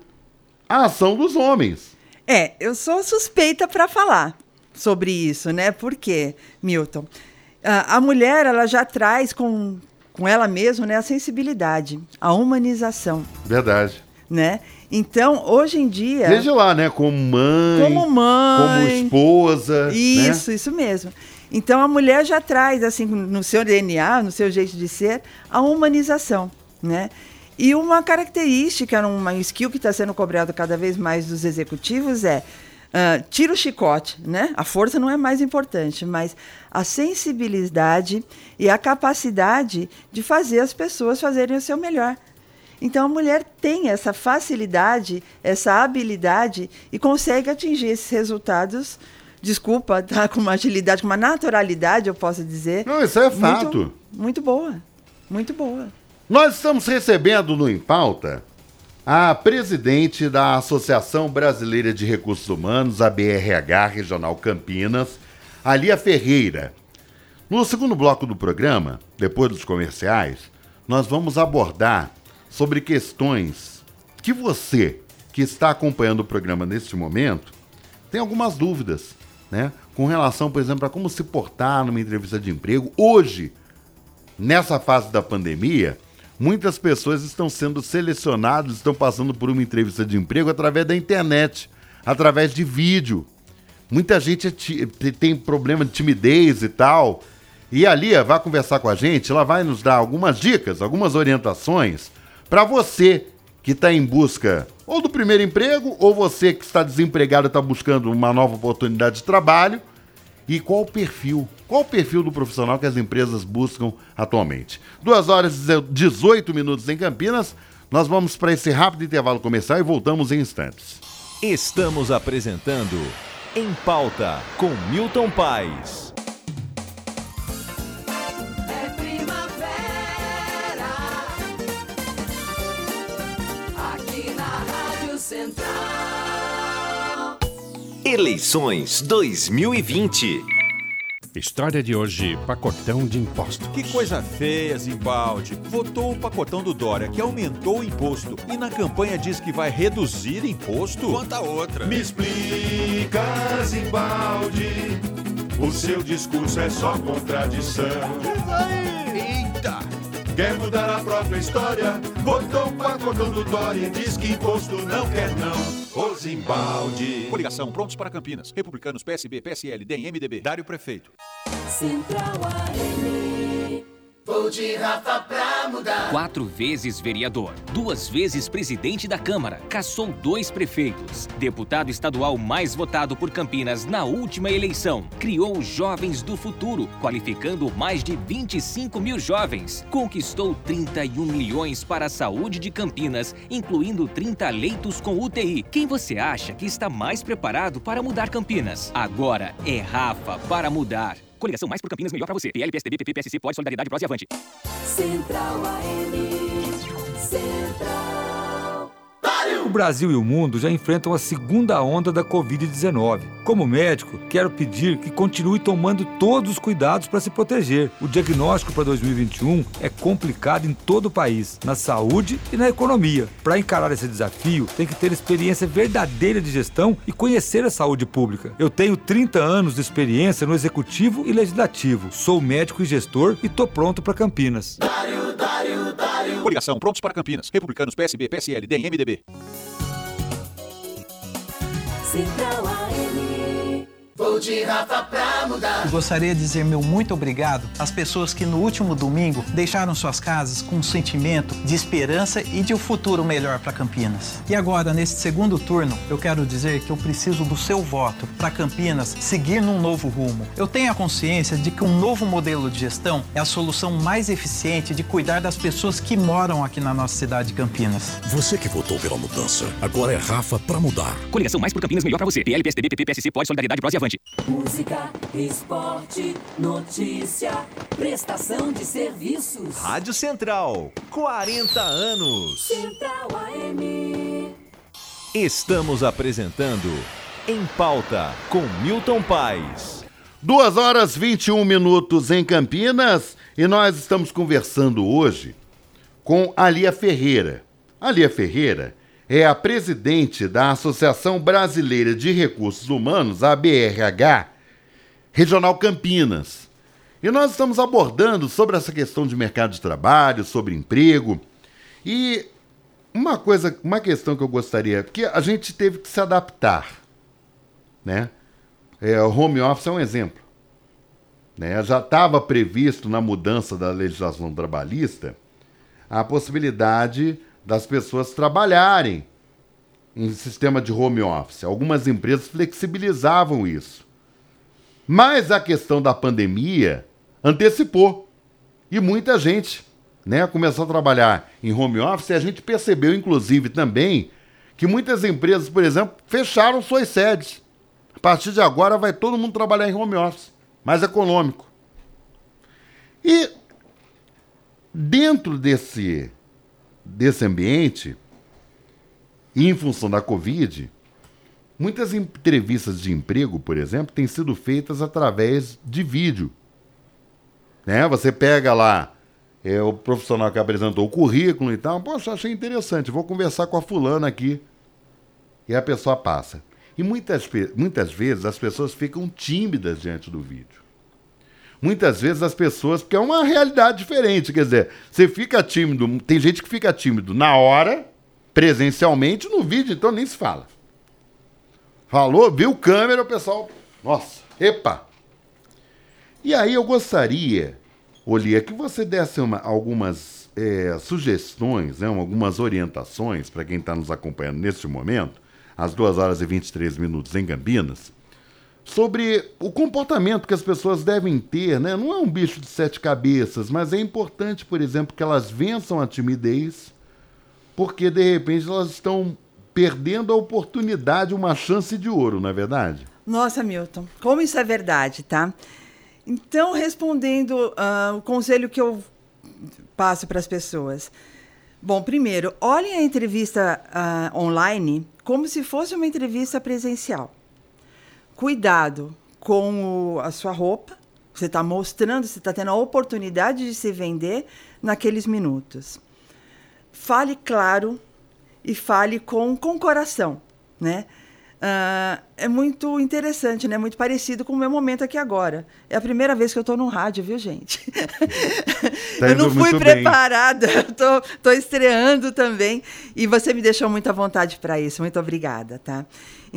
a 0.69 0.87
ação 0.87 1.17
dos 1.17 1.37
homens. 1.37 1.97
É, 2.27 2.55
eu 2.59 2.75
sou 2.75 3.01
suspeita 3.05 3.69
para 3.69 3.87
falar 3.87 4.37
sobre 4.75 5.13
isso, 5.13 5.53
né? 5.53 5.71
Por 5.71 5.95
quê, 5.95 6.35
Milton? 6.61 7.05
A, 7.63 8.01
mulher, 8.01 8.45
ela 8.45 8.67
já 8.67 8.85
traz 8.85 9.33
com, 9.33 9.79
com 10.13 10.27
ela 10.27 10.49
mesma 10.49 10.85
né, 10.85 10.97
a 10.97 11.03
sensibilidade, 11.03 12.01
a 12.21 12.33
humanização. 12.33 13.25
Verdade. 13.45 14.03
Né? 14.29 14.59
Então, 14.91 15.45
hoje 15.47 15.79
em 15.79 15.89
dia. 15.89 16.27
Desde 16.27 16.51
lá, 16.51 16.75
né? 16.75 16.91
Como 16.91 17.17
mãe. 17.17 17.83
Como 17.83 18.11
mãe. 18.11 18.89
Como 18.89 19.05
esposa. 19.05 19.91
Isso, 19.93 20.51
né? 20.51 20.57
isso 20.57 20.73
mesmo. 20.73 21.13
Então, 21.51 21.81
a 21.81 21.89
mulher 21.89 22.25
já 22.25 22.41
traz, 22.41 22.83
assim, 22.83 23.05
no 23.07 23.43
seu 23.43 23.65
DNA, 23.65 24.23
no 24.23 24.33
seu 24.33 24.51
jeito 24.51 24.77
de 24.77 24.89
ser, 24.89 25.23
a 25.51 25.61
humanização, 25.61 26.51
né? 26.83 27.09
E 27.59 27.75
uma 27.75 28.03
característica, 28.03 29.07
uma 29.07 29.33
skill 29.35 29.71
que 29.71 29.79
está 29.79 29.93
sendo 29.93 30.13
cobrado 30.13 30.53
cada 30.53 30.77
vez 30.77 30.97
mais 30.97 31.27
dos 31.27 31.45
executivos 31.45 32.23
é 32.23 32.43
uh, 32.89 33.25
tira 33.31 33.53
o 33.53 33.57
chicote, 33.57 34.21
né? 34.23 34.53
A 34.57 34.65
força 34.65 34.99
não 34.99 35.09
é 35.09 35.17
mais 35.17 35.41
importante, 35.41 36.05
mas 36.05 36.37
a 36.71 36.85
sensibilidade 36.85 38.23
e 38.59 38.69
a 38.69 38.77
capacidade 38.77 39.89
de 40.13 40.23
fazer 40.23 40.61
as 40.61 40.73
pessoas 40.75 41.21
fazerem 41.21 41.57
o 41.57 41.61
seu 41.61 41.77
melhor. 41.77 42.17
Então 42.81 43.07
a 43.07 43.09
mulher 43.09 43.43
tem 43.43 43.89
essa 43.89 44.13
facilidade, 44.13 45.23
essa 45.43 45.83
habilidade 45.83 46.69
e 46.93 46.99
consegue 46.99 47.49
atingir 47.49 47.87
esses 47.87 48.11
resultados. 48.11 48.99
Desculpa, 49.47 50.03
tá 50.03 50.27
com 50.27 50.41
uma 50.41 50.53
agilidade, 50.53 51.03
com 51.03 51.07
uma 51.07 51.17
naturalidade, 51.17 52.09
eu 52.09 52.15
posso 52.15 52.43
dizer. 52.43 52.85
Não, 52.85 53.01
isso 53.01 53.17
é 53.21 53.31
fato. 53.31 53.77
Muito, 53.77 53.93
muito 54.13 54.43
boa. 54.43 54.83
Muito 55.31 55.53
boa. 55.53 55.87
Nós 56.29 56.57
estamos 56.57 56.85
recebendo 56.85 57.57
no 57.57 57.71
Em 57.71 57.79
Pauta 57.79 58.43
a 59.07 59.33
presidente 59.37 60.29
da 60.29 60.57
Associação 60.57 61.29
Brasileira 61.29 61.95
de 61.95 62.05
Recursos 62.05 62.49
Humanos, 62.49 63.01
a 63.01 63.09
BRH 63.09 63.87
Regional 63.87 64.35
Campinas, 64.35 65.17
Alia 65.65 65.97
Ferreira. 65.97 66.75
No 67.49 67.65
segundo 67.65 67.95
bloco 67.95 68.27
do 68.27 68.35
programa, 68.35 68.99
depois 69.17 69.49
dos 69.53 69.65
comerciais, 69.65 70.51
nós 70.89 71.07
vamos 71.07 71.39
abordar 71.39 72.11
sobre 72.51 72.81
questões 72.81 73.85
que 74.21 74.33
você, 74.33 74.99
que 75.33 75.41
está 75.41 75.71
acompanhando 75.71 76.19
o 76.19 76.25
programa 76.25 76.67
neste 76.67 76.97
momento, 76.97 77.53
tem 78.11 78.21
algumas 78.21 78.57
dúvidas, 78.57 79.15
né? 79.51 79.73
Com 79.95 80.07
relação, 80.07 80.51
por 80.51 80.61
exemplo, 80.61 80.87
a 80.87 80.91
como 80.91 81.09
se 81.09 81.23
portar 81.25 81.85
numa 81.85 82.01
entrevista 82.01 82.39
de 82.39 82.51
emprego. 82.51 82.93
Hoje, 82.97 83.53
nessa 84.39 84.79
fase 84.79 85.11
da 85.11 85.23
pandemia, 85.23 85.99
Muitas 86.39 86.77
pessoas 86.77 87.23
estão 87.23 87.49
sendo 87.49 87.81
selecionadas, 87.81 88.77
estão 88.77 88.95
passando 88.95 89.33
por 89.33 89.49
uma 89.49 89.63
entrevista 89.63 90.05
de 90.05 90.19
emprego 90.19 90.51
através 90.51 90.85
da 90.85 90.95
internet, 90.95 91.71
através 92.05 92.53
de 92.53 92.63
vídeo. 92.63 93.27
Muita 93.91 94.21
gente 94.21 94.49
é 94.49 95.11
tem 95.13 95.35
problema 95.35 95.83
de 95.83 95.93
timidez 95.93 96.63
e 96.63 96.69
tal. 96.69 97.23
E 97.73 97.87
a 97.87 97.95
Lia 97.95 98.23
vai 98.23 98.39
conversar 98.39 98.81
com 98.81 98.89
a 98.89 98.95
gente, 98.95 99.33
ela 99.33 99.45
vai 99.45 99.65
nos 99.65 99.83
dar 99.83 99.95
algumas 99.95 100.39
dicas, 100.39 100.83
algumas 100.83 101.15
orientações 101.15 102.11
para 102.51 102.65
você 102.65 103.27
que 103.63 103.73
está 103.73 103.93
em 103.93 104.05
busca 104.05 104.69
ou 104.87 105.03
do 105.03 105.09
primeiro 105.09 105.43
emprego, 105.43 105.97
ou 105.99 106.15
você 106.15 106.53
que 106.53 106.65
está 106.65 106.83
desempregado 106.83 107.49
está 107.49 107.61
buscando 107.61 108.11
uma 108.11 108.33
nova 108.33 108.55
oportunidade 108.55 109.17
de 109.17 109.25
trabalho 109.25 109.81
e 110.49 110.61
qual 110.61 110.83
o 110.83 110.87
perfil? 110.87 111.49
Qual 111.67 111.81
o 111.81 111.85
perfil 111.85 112.23
do 112.23 112.31
profissional 112.31 112.79
que 112.79 112.87
as 112.87 112.97
empresas 112.97 113.43
buscam 113.43 113.93
atualmente? 114.17 114.81
2 115.03 115.29
horas 115.29 115.69
e 115.69 115.81
18 115.81 116.55
minutos 116.55 116.89
em 116.89 116.97
Campinas. 116.97 117.57
Nós 117.91 118.07
vamos 118.07 118.37
para 118.37 118.53
esse 118.53 118.71
rápido 118.71 119.05
intervalo 119.05 119.41
comercial 119.41 119.79
e 119.79 119.83
voltamos 119.83 120.31
em 120.31 120.41
instantes. 120.41 121.01
Estamos 121.43 122.11
apresentando 122.11 122.97
Em 123.55 123.73
Pauta 123.85 124.41
com 124.57 124.71
Milton 124.91 125.31
Paes. 125.31 126.06
Eleições 138.19 139.03
2020. 139.03 140.43
História 141.37 141.83
de 141.83 141.95
hoje, 141.95 142.39
pacotão 142.47 143.07
de 143.07 143.19
imposto. 143.19 143.69
Que 143.69 143.85
coisa 143.93 144.23
feia, 144.23 144.79
Zimbaldi. 144.79 145.55
Votou 145.65 146.13
o 146.13 146.17
pacotão 146.17 146.63
do 146.63 146.73
Dória, 146.73 147.11
que 147.11 147.21
aumentou 147.21 147.81
o 147.81 147.85
imposto. 147.85 148.35
E 148.51 148.57
na 148.57 148.71
campanha 148.71 149.19
diz 149.19 149.39
que 149.39 149.53
vai 149.53 149.69
reduzir 149.69 150.47
imposto? 150.47 151.11
Quanta 151.11 151.41
outra. 151.41 151.85
Me 151.85 152.01
explica, 152.01 153.23
Zimbaldi. 153.63 154.99
O 155.61 155.71
seu 155.71 156.03
discurso 156.03 156.59
é 156.59 156.71
só 156.71 156.97
contradição. 156.97 157.85
Diz 158.23 158.49
aí. 158.49 159.06
Quer 160.37 160.53
mudar 160.59 160.91
a 160.91 161.03
própria 161.03 161.39
história? 161.39 161.93
Votou 162.23 162.67
o 162.67 162.73
pacotão 162.77 163.31
do 163.31 163.43
Dória 163.43 163.87
e 163.87 163.91
diz 163.91 164.19
que 164.19 164.33
imposto 164.33 164.77
não 164.83 165.11
quer 165.11 165.31
não. 165.37 165.57
O 165.95 166.15
Zimbaldi. 166.15 167.29
Coligação 167.31 167.73
Prontos 167.73 167.97
para 167.97 168.11
Campinas. 168.11 168.53
Republicanos, 168.55 169.03
PSB, 169.03 169.41
PSL, 169.41 169.83
DEM, 169.87 170.13
MDB. 170.13 170.43
Dário 170.43 170.63
Prefeito. 170.63 171.11
Central 171.71 172.35
AM. 172.45 173.87
Vou 174.27 174.51
de 174.51 174.77
Rafa 174.77 175.21
mudar. 175.69 176.11
Quatro 176.11 176.45
vezes 176.45 177.01
vereador, 177.01 177.55
duas 177.73 178.09
vezes 178.09 178.49
presidente 178.49 179.07
da 179.07 179.19
Câmara, 179.19 179.61
caçou 179.69 180.09
dois 180.23 180.51
prefeitos. 180.51 181.27
Deputado 181.39 181.91
estadual 181.91 182.37
mais 182.39 182.75
votado 182.75 183.17
por 183.17 183.31
Campinas 183.31 183.85
na 183.85 184.05
última 184.05 184.51
eleição. 184.51 185.05
Criou 185.19 185.61
Jovens 185.61 186.23
do 186.23 186.37
Futuro, 186.37 186.89
qualificando 187.01 187.71
mais 187.77 188.03
de 188.03 188.17
25 188.17 189.01
mil 189.01 189.19
jovens. 189.19 189.85
Conquistou 189.91 190.55
31 190.65 191.25
milhões 191.25 191.85
para 191.85 192.07
a 192.07 192.11
saúde 192.11 192.59
de 192.59 192.71
Campinas, 192.71 193.35
incluindo 193.51 194.09
30 194.09 194.49
leitos 194.51 195.01
com 195.01 195.19
UTI. 195.19 195.63
Quem 195.65 195.87
você 195.87 196.19
acha 196.19 196.53
que 196.53 196.67
está 196.67 196.89
mais 196.89 197.23
preparado 197.23 197.81
para 197.81 198.03
mudar 198.03 198.29
Campinas? 198.29 198.91
Agora 198.95 199.55
é 199.65 199.81
Rafa 199.81 200.39
para 200.49 200.71
mudar. 200.71 201.26
Coligação 201.39 201.69
mais 201.69 201.81
por 201.81 201.89
Campinas, 201.89 202.13
melhor 202.13 202.27
para 202.27 202.35
você. 202.35 202.51
PL, 202.51 202.71
PSDB, 202.71 202.97
PP, 202.97 203.15
PSC, 203.15 203.39
pode, 203.41 203.55
Solidariedade, 203.55 203.89
Prós 203.89 204.03
e 204.03 204.05
Avante. 204.05 204.27
Central 204.85 205.65
AM. 205.65 206.37
Central. 207.19 208.46
O 209.67 209.69
Brasil 209.69 210.13
e 210.13 210.15
o 210.15 210.23
mundo 210.23 210.61
já 210.61 210.71
enfrentam 210.71 211.13
a 211.13 211.19
segunda 211.19 211.83
onda 211.83 212.13
da 212.13 212.23
Covid-19. 212.23 213.23
Como 213.43 213.67
médico, 213.67 214.17
quero 214.29 214.49
pedir 214.49 214.97
que 214.99 215.11
continue 215.11 215.59
tomando 215.59 216.05
todos 216.21 216.53
os 216.53 216.59
cuidados 216.61 217.09
para 217.09 217.19
se 217.19 217.31
proteger. 217.31 217.91
O 218.01 218.07
diagnóstico 218.07 218.73
para 218.73 218.85
2021 218.85 219.65
é 219.81 219.89
complicado 219.89 220.67
em 220.67 220.73
todo 220.73 221.07
o 221.07 221.11
país, 221.11 221.59
na 221.65 221.75
saúde 221.75 222.39
e 222.53 222.57
na 222.57 222.69
economia. 222.69 223.27
Para 223.43 223.59
encarar 223.59 223.91
esse 223.91 224.07
desafio, 224.07 224.67
tem 224.77 224.87
que 224.87 224.95
ter 224.95 225.11
experiência 225.11 225.67
verdadeira 225.67 226.41
de 226.41 226.53
gestão 226.53 226.97
e 227.05 227.11
conhecer 227.11 227.65
a 227.65 227.71
saúde 227.71 228.07
pública. 228.07 228.53
Eu 228.61 228.71
tenho 228.71 228.97
30 228.97 229.41
anos 229.41 229.75
de 229.75 229.81
experiência 229.81 230.47
no 230.47 230.55
executivo 230.55 231.25
e 231.27 231.33
legislativo. 231.33 232.13
Sou 232.13 232.41
médico 232.41 232.83
e 232.83 232.87
gestor 232.87 233.37
e 233.43 233.49
tô 233.49 233.67
pronto 233.67 234.01
para 234.01 234.15
Campinas. 234.15 234.77
Dário, 234.79 235.37
Dário, 235.37 235.56
Dário. 235.93 236.43
Coligação 236.43 236.79
Prontos 236.79 237.01
para 237.01 237.13
Campinas. 237.13 237.51
Republicanos, 237.53 237.95
PSB, 237.95 238.29
PSL, 238.29 238.67
DEM, 238.67 238.91
MDB. 238.91 239.23
Central. 242.05 242.86
Vou 244.17 244.41
de 244.41 244.63
Rafa 244.63 245.03
pra 245.03 245.47
mudar. 245.47 245.91
Gostaria 245.91 246.35
de 246.35 246.41
dizer 246.41 246.65
meu 246.65 246.81
muito 246.81 247.13
obrigado 247.13 247.69
às 247.79 247.91
pessoas 247.91 248.33
que 248.33 248.47
no 248.47 248.57
último 248.57 248.95
domingo 248.95 249.45
deixaram 249.49 249.95
suas 249.95 250.19
casas 250.19 250.63
com 250.63 250.77
um 250.77 250.83
sentimento 250.83 251.55
de 251.67 251.75
esperança 251.75 252.41
e 252.41 252.63
de 252.63 252.73
um 252.73 252.79
futuro 252.79 253.23
melhor 253.23 253.59
para 253.59 253.75
Campinas. 253.75 254.41
E 254.49 254.55
agora, 254.55 254.95
neste 254.95 255.21
segundo 255.21 255.59
turno, 255.59 255.99
eu 256.09 256.17
quero 256.17 256.47
dizer 256.47 256.81
que 256.81 256.89
eu 256.89 256.97
preciso 256.97 257.45
do 257.45 257.59
seu 257.59 257.83
voto 257.83 258.27
para 258.39 258.51
Campinas 258.51 259.15
seguir 259.21 259.61
num 259.61 259.79
novo 259.83 260.09
rumo. 260.09 260.47
Eu 260.57 260.67
tenho 260.67 260.91
a 260.91 260.95
consciência 260.95 261.55
de 261.55 261.71
que 261.71 261.85
um 261.85 262.01
novo 262.01 262.25
modelo 262.25 262.71
de 262.71 262.79
gestão 262.79 263.23
é 263.35 263.41
a 263.41 263.45
solução 263.45 263.91
mais 263.93 264.31
eficiente 264.31 264.95
de 264.95 265.03
cuidar 265.03 265.41
das 265.41 265.57
pessoas 265.57 266.01
que 266.01 266.17
moram 266.17 266.65
aqui 266.65 266.81
na 266.81 266.95
nossa 266.95 267.15
cidade 267.15 267.49
de 267.49 267.55
Campinas. 267.55 268.19
Você 268.29 268.57
que 268.57 268.69
votou 268.69 268.99
pela 268.99 269.19
mudança, 269.19 269.67
agora 269.83 270.15
é 270.15 270.17
Rafa 270.17 270.59
para 270.59 270.81
mudar. 270.81 271.15
Coligação 271.31 271.61
mais 271.61 271.75
por 271.75 271.83
Campinas, 271.83 272.03
melhor 272.03 272.17
para 272.17 272.25
você. 272.25 272.43
PL, 272.43 272.63
PSDB, 272.63 272.89
PP, 272.89 273.05
PSC, 273.05 273.31
pode, 273.31 273.47
Solidariedade, 273.47 273.79
Prós 273.83 273.93
e 273.93 274.06
Avante. 274.07 274.21
Música, 274.47 275.11
esporte, 275.35 276.35
notícia, 276.59 277.53
prestação 277.97 278.73
de 278.73 278.85
serviços. 278.85 279.77
Rádio 279.77 280.15
Central, 280.15 280.93
40 281.11 281.81
anos. 281.81 282.67
Central 282.67 283.29
AM. 283.35 284.55
Estamos 285.35 286.03
apresentando 286.03 286.89
Em 287.49 287.67
Pauta 287.77 288.33
com 288.49 288.63
Milton 288.83 289.23
Paes. 289.23 290.05
Duas 290.41 290.77
horas 290.77 291.17
21 291.17 291.65
minutos 291.65 292.31
em 292.31 292.45
Campinas 292.45 293.37
e 293.59 293.67
nós 293.67 293.97
estamos 293.97 294.31
conversando 294.31 295.05
hoje 295.05 295.57
com 296.23 296.53
Alia 296.57 296.93
Ferreira. 296.93 297.65
Alia 298.01 298.31
Ferreira 298.31 298.96
é 299.29 299.45
a 299.45 299.55
presidente 299.55 300.47
da 300.47 300.71
Associação 300.71 301.41
Brasileira 301.41 302.15
de 302.15 302.31
Recursos 302.33 302.89
Humanos, 302.89 303.43
a 303.43 303.57
BRH, 303.57 304.49
Regional 305.33 305.77
Campinas. 305.79 306.69
E 307.23 307.31
nós 307.31 307.51
estamos 307.51 307.79
abordando 307.79 308.49
sobre 308.49 308.77
essa 308.77 308.93
questão 308.93 309.27
de 309.27 309.35
mercado 309.35 309.73
de 309.73 309.81
trabalho, 309.81 310.45
sobre 310.45 310.75
emprego. 310.75 311.41
E 312.05 312.47
uma 313.13 313.37
coisa, 313.37 313.77
uma 313.83 314.01
questão 314.01 314.37
que 314.37 314.43
eu 314.43 314.49
gostaria, 314.49 315.03
que 315.03 315.25
a 315.25 315.41
gente 315.41 315.73
teve 315.73 315.99
que 315.99 316.09
se 316.09 316.21
adaptar, 316.21 316.87
né? 318.05 318.31
É, 319.01 319.21
o 319.21 319.31
home 319.31 319.61
office 319.61 319.87
é 319.87 319.91
um 319.91 320.01
exemplo. 320.01 320.41
Né? 321.59 321.83
Já 321.83 321.99
estava 321.99 322.41
previsto 322.41 323.09
na 323.09 323.21
mudança 323.21 323.77
da 323.77 323.91
legislação 323.91 324.55
trabalhista 324.55 325.37
a 326.09 326.23
possibilidade 326.23 327.39
das 327.67 327.85
pessoas 327.85 328.31
trabalharem 328.31 329.27
em 330.15 330.33
sistema 330.33 330.81
de 330.81 330.93
home 330.93 331.21
office. 331.21 331.65
Algumas 331.65 332.07
empresas 332.07 332.47
flexibilizavam 332.47 333.67
isso. 333.67 334.07
Mas 335.07 335.51
a 335.51 335.59
questão 335.59 336.01
da 336.01 336.15
pandemia 336.15 337.05
antecipou. 337.43 338.29
E 338.89 339.01
muita 339.01 339.37
gente 339.37 339.85
né, 340.25 340.47
começou 340.47 340.85
a 340.85 340.89
trabalhar 340.89 341.51
em 341.61 341.73
home 341.73 341.99
office 341.99 342.31
e 342.31 342.35
a 342.35 342.39
gente 342.39 342.63
percebeu, 342.63 343.13
inclusive, 343.13 343.69
também 343.69 344.31
que 344.77 344.87
muitas 344.87 345.25
empresas, 345.25 345.69
por 345.69 345.83
exemplo, 345.83 346.15
fecharam 346.27 346.81
suas 346.81 347.09
sedes. 347.09 347.63
A 348.15 348.21
partir 348.21 348.53
de 348.53 348.61
agora 348.61 348.97
vai 348.97 349.13
todo 349.13 349.37
mundo 349.37 349.53
trabalhar 349.53 349.89
em 349.89 349.95
home 349.95 350.15
office, 350.15 350.53
mais 350.85 351.03
econômico. 351.03 351.67
E 353.25 353.51
dentro 354.95 355.59
desse 355.59 356.31
desse 357.07 357.45
ambiente, 357.45 358.17
e 359.55 359.69
em 359.69 359.75
função 359.75 360.11
da 360.11 360.21
Covid, 360.21 360.91
muitas 361.79 362.13
entrevistas 362.13 363.01
de 363.01 363.13
emprego, 363.13 363.59
por 363.59 363.79
exemplo, 363.79 364.15
têm 364.15 364.27
sido 364.27 364.55
feitas 364.55 365.01
através 365.01 365.79
de 365.85 366.03
vídeo. 366.03 366.53
Né? 367.87 368.07
Você 368.09 368.31
pega 368.31 368.75
lá 368.75 369.15
é, 369.65 369.81
o 369.81 369.93
profissional 369.93 370.53
que 370.53 370.59
apresentou 370.59 371.07
o 371.07 371.11
currículo 371.11 371.73
e 371.73 371.79
tal, 371.79 372.01
poxa, 372.03 372.33
achei 372.33 372.53
interessante, 372.53 373.11
vou 373.11 373.25
conversar 373.25 373.67
com 373.67 373.77
a 373.77 373.83
fulana 373.83 374.27
aqui. 374.27 374.61
E 375.69 375.75
a 375.75 375.83
pessoa 375.83 376.17
passa. 376.17 376.63
E 376.97 377.03
muitas, 377.03 377.49
muitas 377.75 378.13
vezes 378.13 378.45
as 378.45 378.59
pessoas 378.59 378.95
ficam 378.95 379.29
tímidas 379.29 380.01
diante 380.01 380.31
do 380.31 380.41
vídeo. 380.41 380.76
Muitas 381.81 382.21
vezes 382.21 382.43
as 382.43 382.55
pessoas, 382.55 383.03
porque 383.03 383.17
é 383.17 383.21
uma 383.21 383.45
realidade 383.45 383.99
diferente, 383.99 384.53
quer 384.53 384.65
dizer, 384.65 384.89
você 385.11 385.29
fica 385.29 385.63
tímido, 385.63 386.09
tem 386.27 386.41
gente 386.41 386.63
que 386.63 386.69
fica 386.69 386.93
tímido 386.93 387.35
na 387.35 387.57
hora, 387.57 388.07
presencialmente, 388.55 389.49
no 389.49 389.63
vídeo, 389.63 389.93
então 389.93 390.11
nem 390.11 390.25
se 390.25 390.37
fala. 390.37 390.67
Falou, 392.09 392.51
viu 392.51 392.75
câmera, 392.75 393.23
o 393.23 393.27
pessoal, 393.27 393.69
nossa, 394.03 394.41
epa. 394.59 395.07
E 396.43 396.55
aí 396.55 396.75
eu 396.75 396.85
gostaria, 396.85 397.79
Olia, 398.25 398.61
que 398.61 398.73
você 398.73 399.05
desse 399.05 399.41
uma, 399.41 399.59
algumas 399.59 400.49
é, 400.57 400.97
sugestões, 400.99 401.99
né, 401.99 402.07
algumas 402.07 402.59
orientações 402.59 403.51
para 403.51 403.65
quem 403.65 403.79
está 403.79 403.95
nos 403.95 404.11
acompanhando 404.11 404.59
neste 404.59 404.89
momento, 404.89 405.41
às 405.77 405.93
2 405.93 406.17
horas 406.17 406.41
e 406.41 406.47
23 406.47 406.97
minutos 406.97 407.35
em 407.35 407.45
Campinas, 407.45 408.13
sobre 408.87 409.45
o 409.59 409.71
comportamento 409.71 410.47
que 410.47 410.55
as 410.55 410.63
pessoas 410.63 411.03
devem 411.03 411.41
ter, 411.41 411.81
né? 411.81 411.97
Não 411.97 412.13
é 412.13 412.19
um 412.19 412.31
bicho 412.31 412.61
de 412.61 412.69
sete 412.69 413.01
cabeças, 413.01 413.69
mas 413.69 413.93
é 413.93 413.99
importante, 413.99 414.65
por 414.65 414.81
exemplo, 414.81 415.15
que 415.15 415.23
elas 415.23 415.51
vençam 415.51 416.01
a 416.01 416.07
timidez, 416.07 416.95
porque 417.75 418.09
de 418.09 418.23
repente 418.23 418.67
elas 418.67 418.91
estão 418.91 419.37
perdendo 419.75 420.33
a 420.33 420.37
oportunidade, 420.37 421.35
uma 421.35 421.55
chance 421.55 421.99
de 421.99 422.09
ouro, 422.09 422.41
não 422.41 422.49
é 422.49 422.53
verdade? 422.53 423.05
Nossa, 423.27 423.63
Milton, 423.63 424.07
como 424.23 424.41
isso 424.41 424.57
é 424.57 424.63
verdade, 424.63 425.25
tá? 425.25 425.53
Então, 426.25 426.73
respondendo 426.73 427.53
uh, 427.53 428.17
o 428.17 428.23
conselho 428.23 428.71
que 428.71 428.81
eu 428.81 429.03
passo 429.97 430.29
para 430.29 430.39
as 430.39 430.47
pessoas. 430.47 431.11
Bom, 431.83 432.03
primeiro, 432.03 432.55
olhem 432.61 432.95
a 432.95 433.03
entrevista 433.03 433.81
uh, 434.33 434.39
online 434.39 435.07
como 435.25 435.47
se 435.49 435.65
fosse 435.65 435.95
uma 435.95 436.07
entrevista 436.07 436.61
presencial 436.61 437.36
cuidado 438.37 439.17
com 439.41 440.15
o, 440.15 440.21
a 440.21 440.31
sua 440.31 440.53
roupa. 440.53 440.97
Você 441.35 441.47
está 441.47 441.63
mostrando, 441.63 442.27
você 442.27 442.39
está 442.39 442.53
tendo 442.53 442.71
a 442.71 442.75
oportunidade 442.75 443.67
de 443.67 443.75
se 443.75 443.91
vender 443.91 444.47
naqueles 444.83 445.27
minutos. 445.27 446.01
Fale 446.93 447.37
claro 447.37 448.01
e 448.65 448.75
fale 448.75 449.19
com, 449.19 449.57
com 449.57 449.79
coração, 449.79 450.41
né? 450.81 451.07
Uh, 451.57 452.23
é 452.37 452.49
muito 452.49 453.01
interessante, 453.01 453.67
né? 453.67 453.79
Muito 453.79 453.97
parecido 453.97 454.45
com 454.45 454.53
o 454.53 454.57
meu 454.57 454.69
momento 454.69 455.03
aqui 455.03 455.17
agora. 455.17 455.67
É 455.89 455.97
a 455.97 456.01
primeira 456.01 456.35
vez 456.35 456.53
que 456.53 456.59
eu 456.59 456.63
estou 456.63 456.77
no 456.77 456.87
rádio, 456.87 457.25
viu, 457.25 457.39
gente? 457.39 457.91
Tá 459.19 459.29
eu 459.31 459.37
não 459.37 459.51
fui 459.51 459.79
preparada, 459.79 460.67
estou 460.67 461.21
tô, 461.21 461.29
tô 461.43 461.53
estreando 461.53 462.31
também. 462.31 462.83
E 463.15 463.27
você 463.27 463.55
me 463.55 463.63
deixou 463.63 463.89
muita 463.89 464.13
vontade 464.13 464.59
para 464.59 464.79
isso. 464.79 465.01
Muito 465.01 465.19
obrigada, 465.19 465.79
tá? 465.79 466.05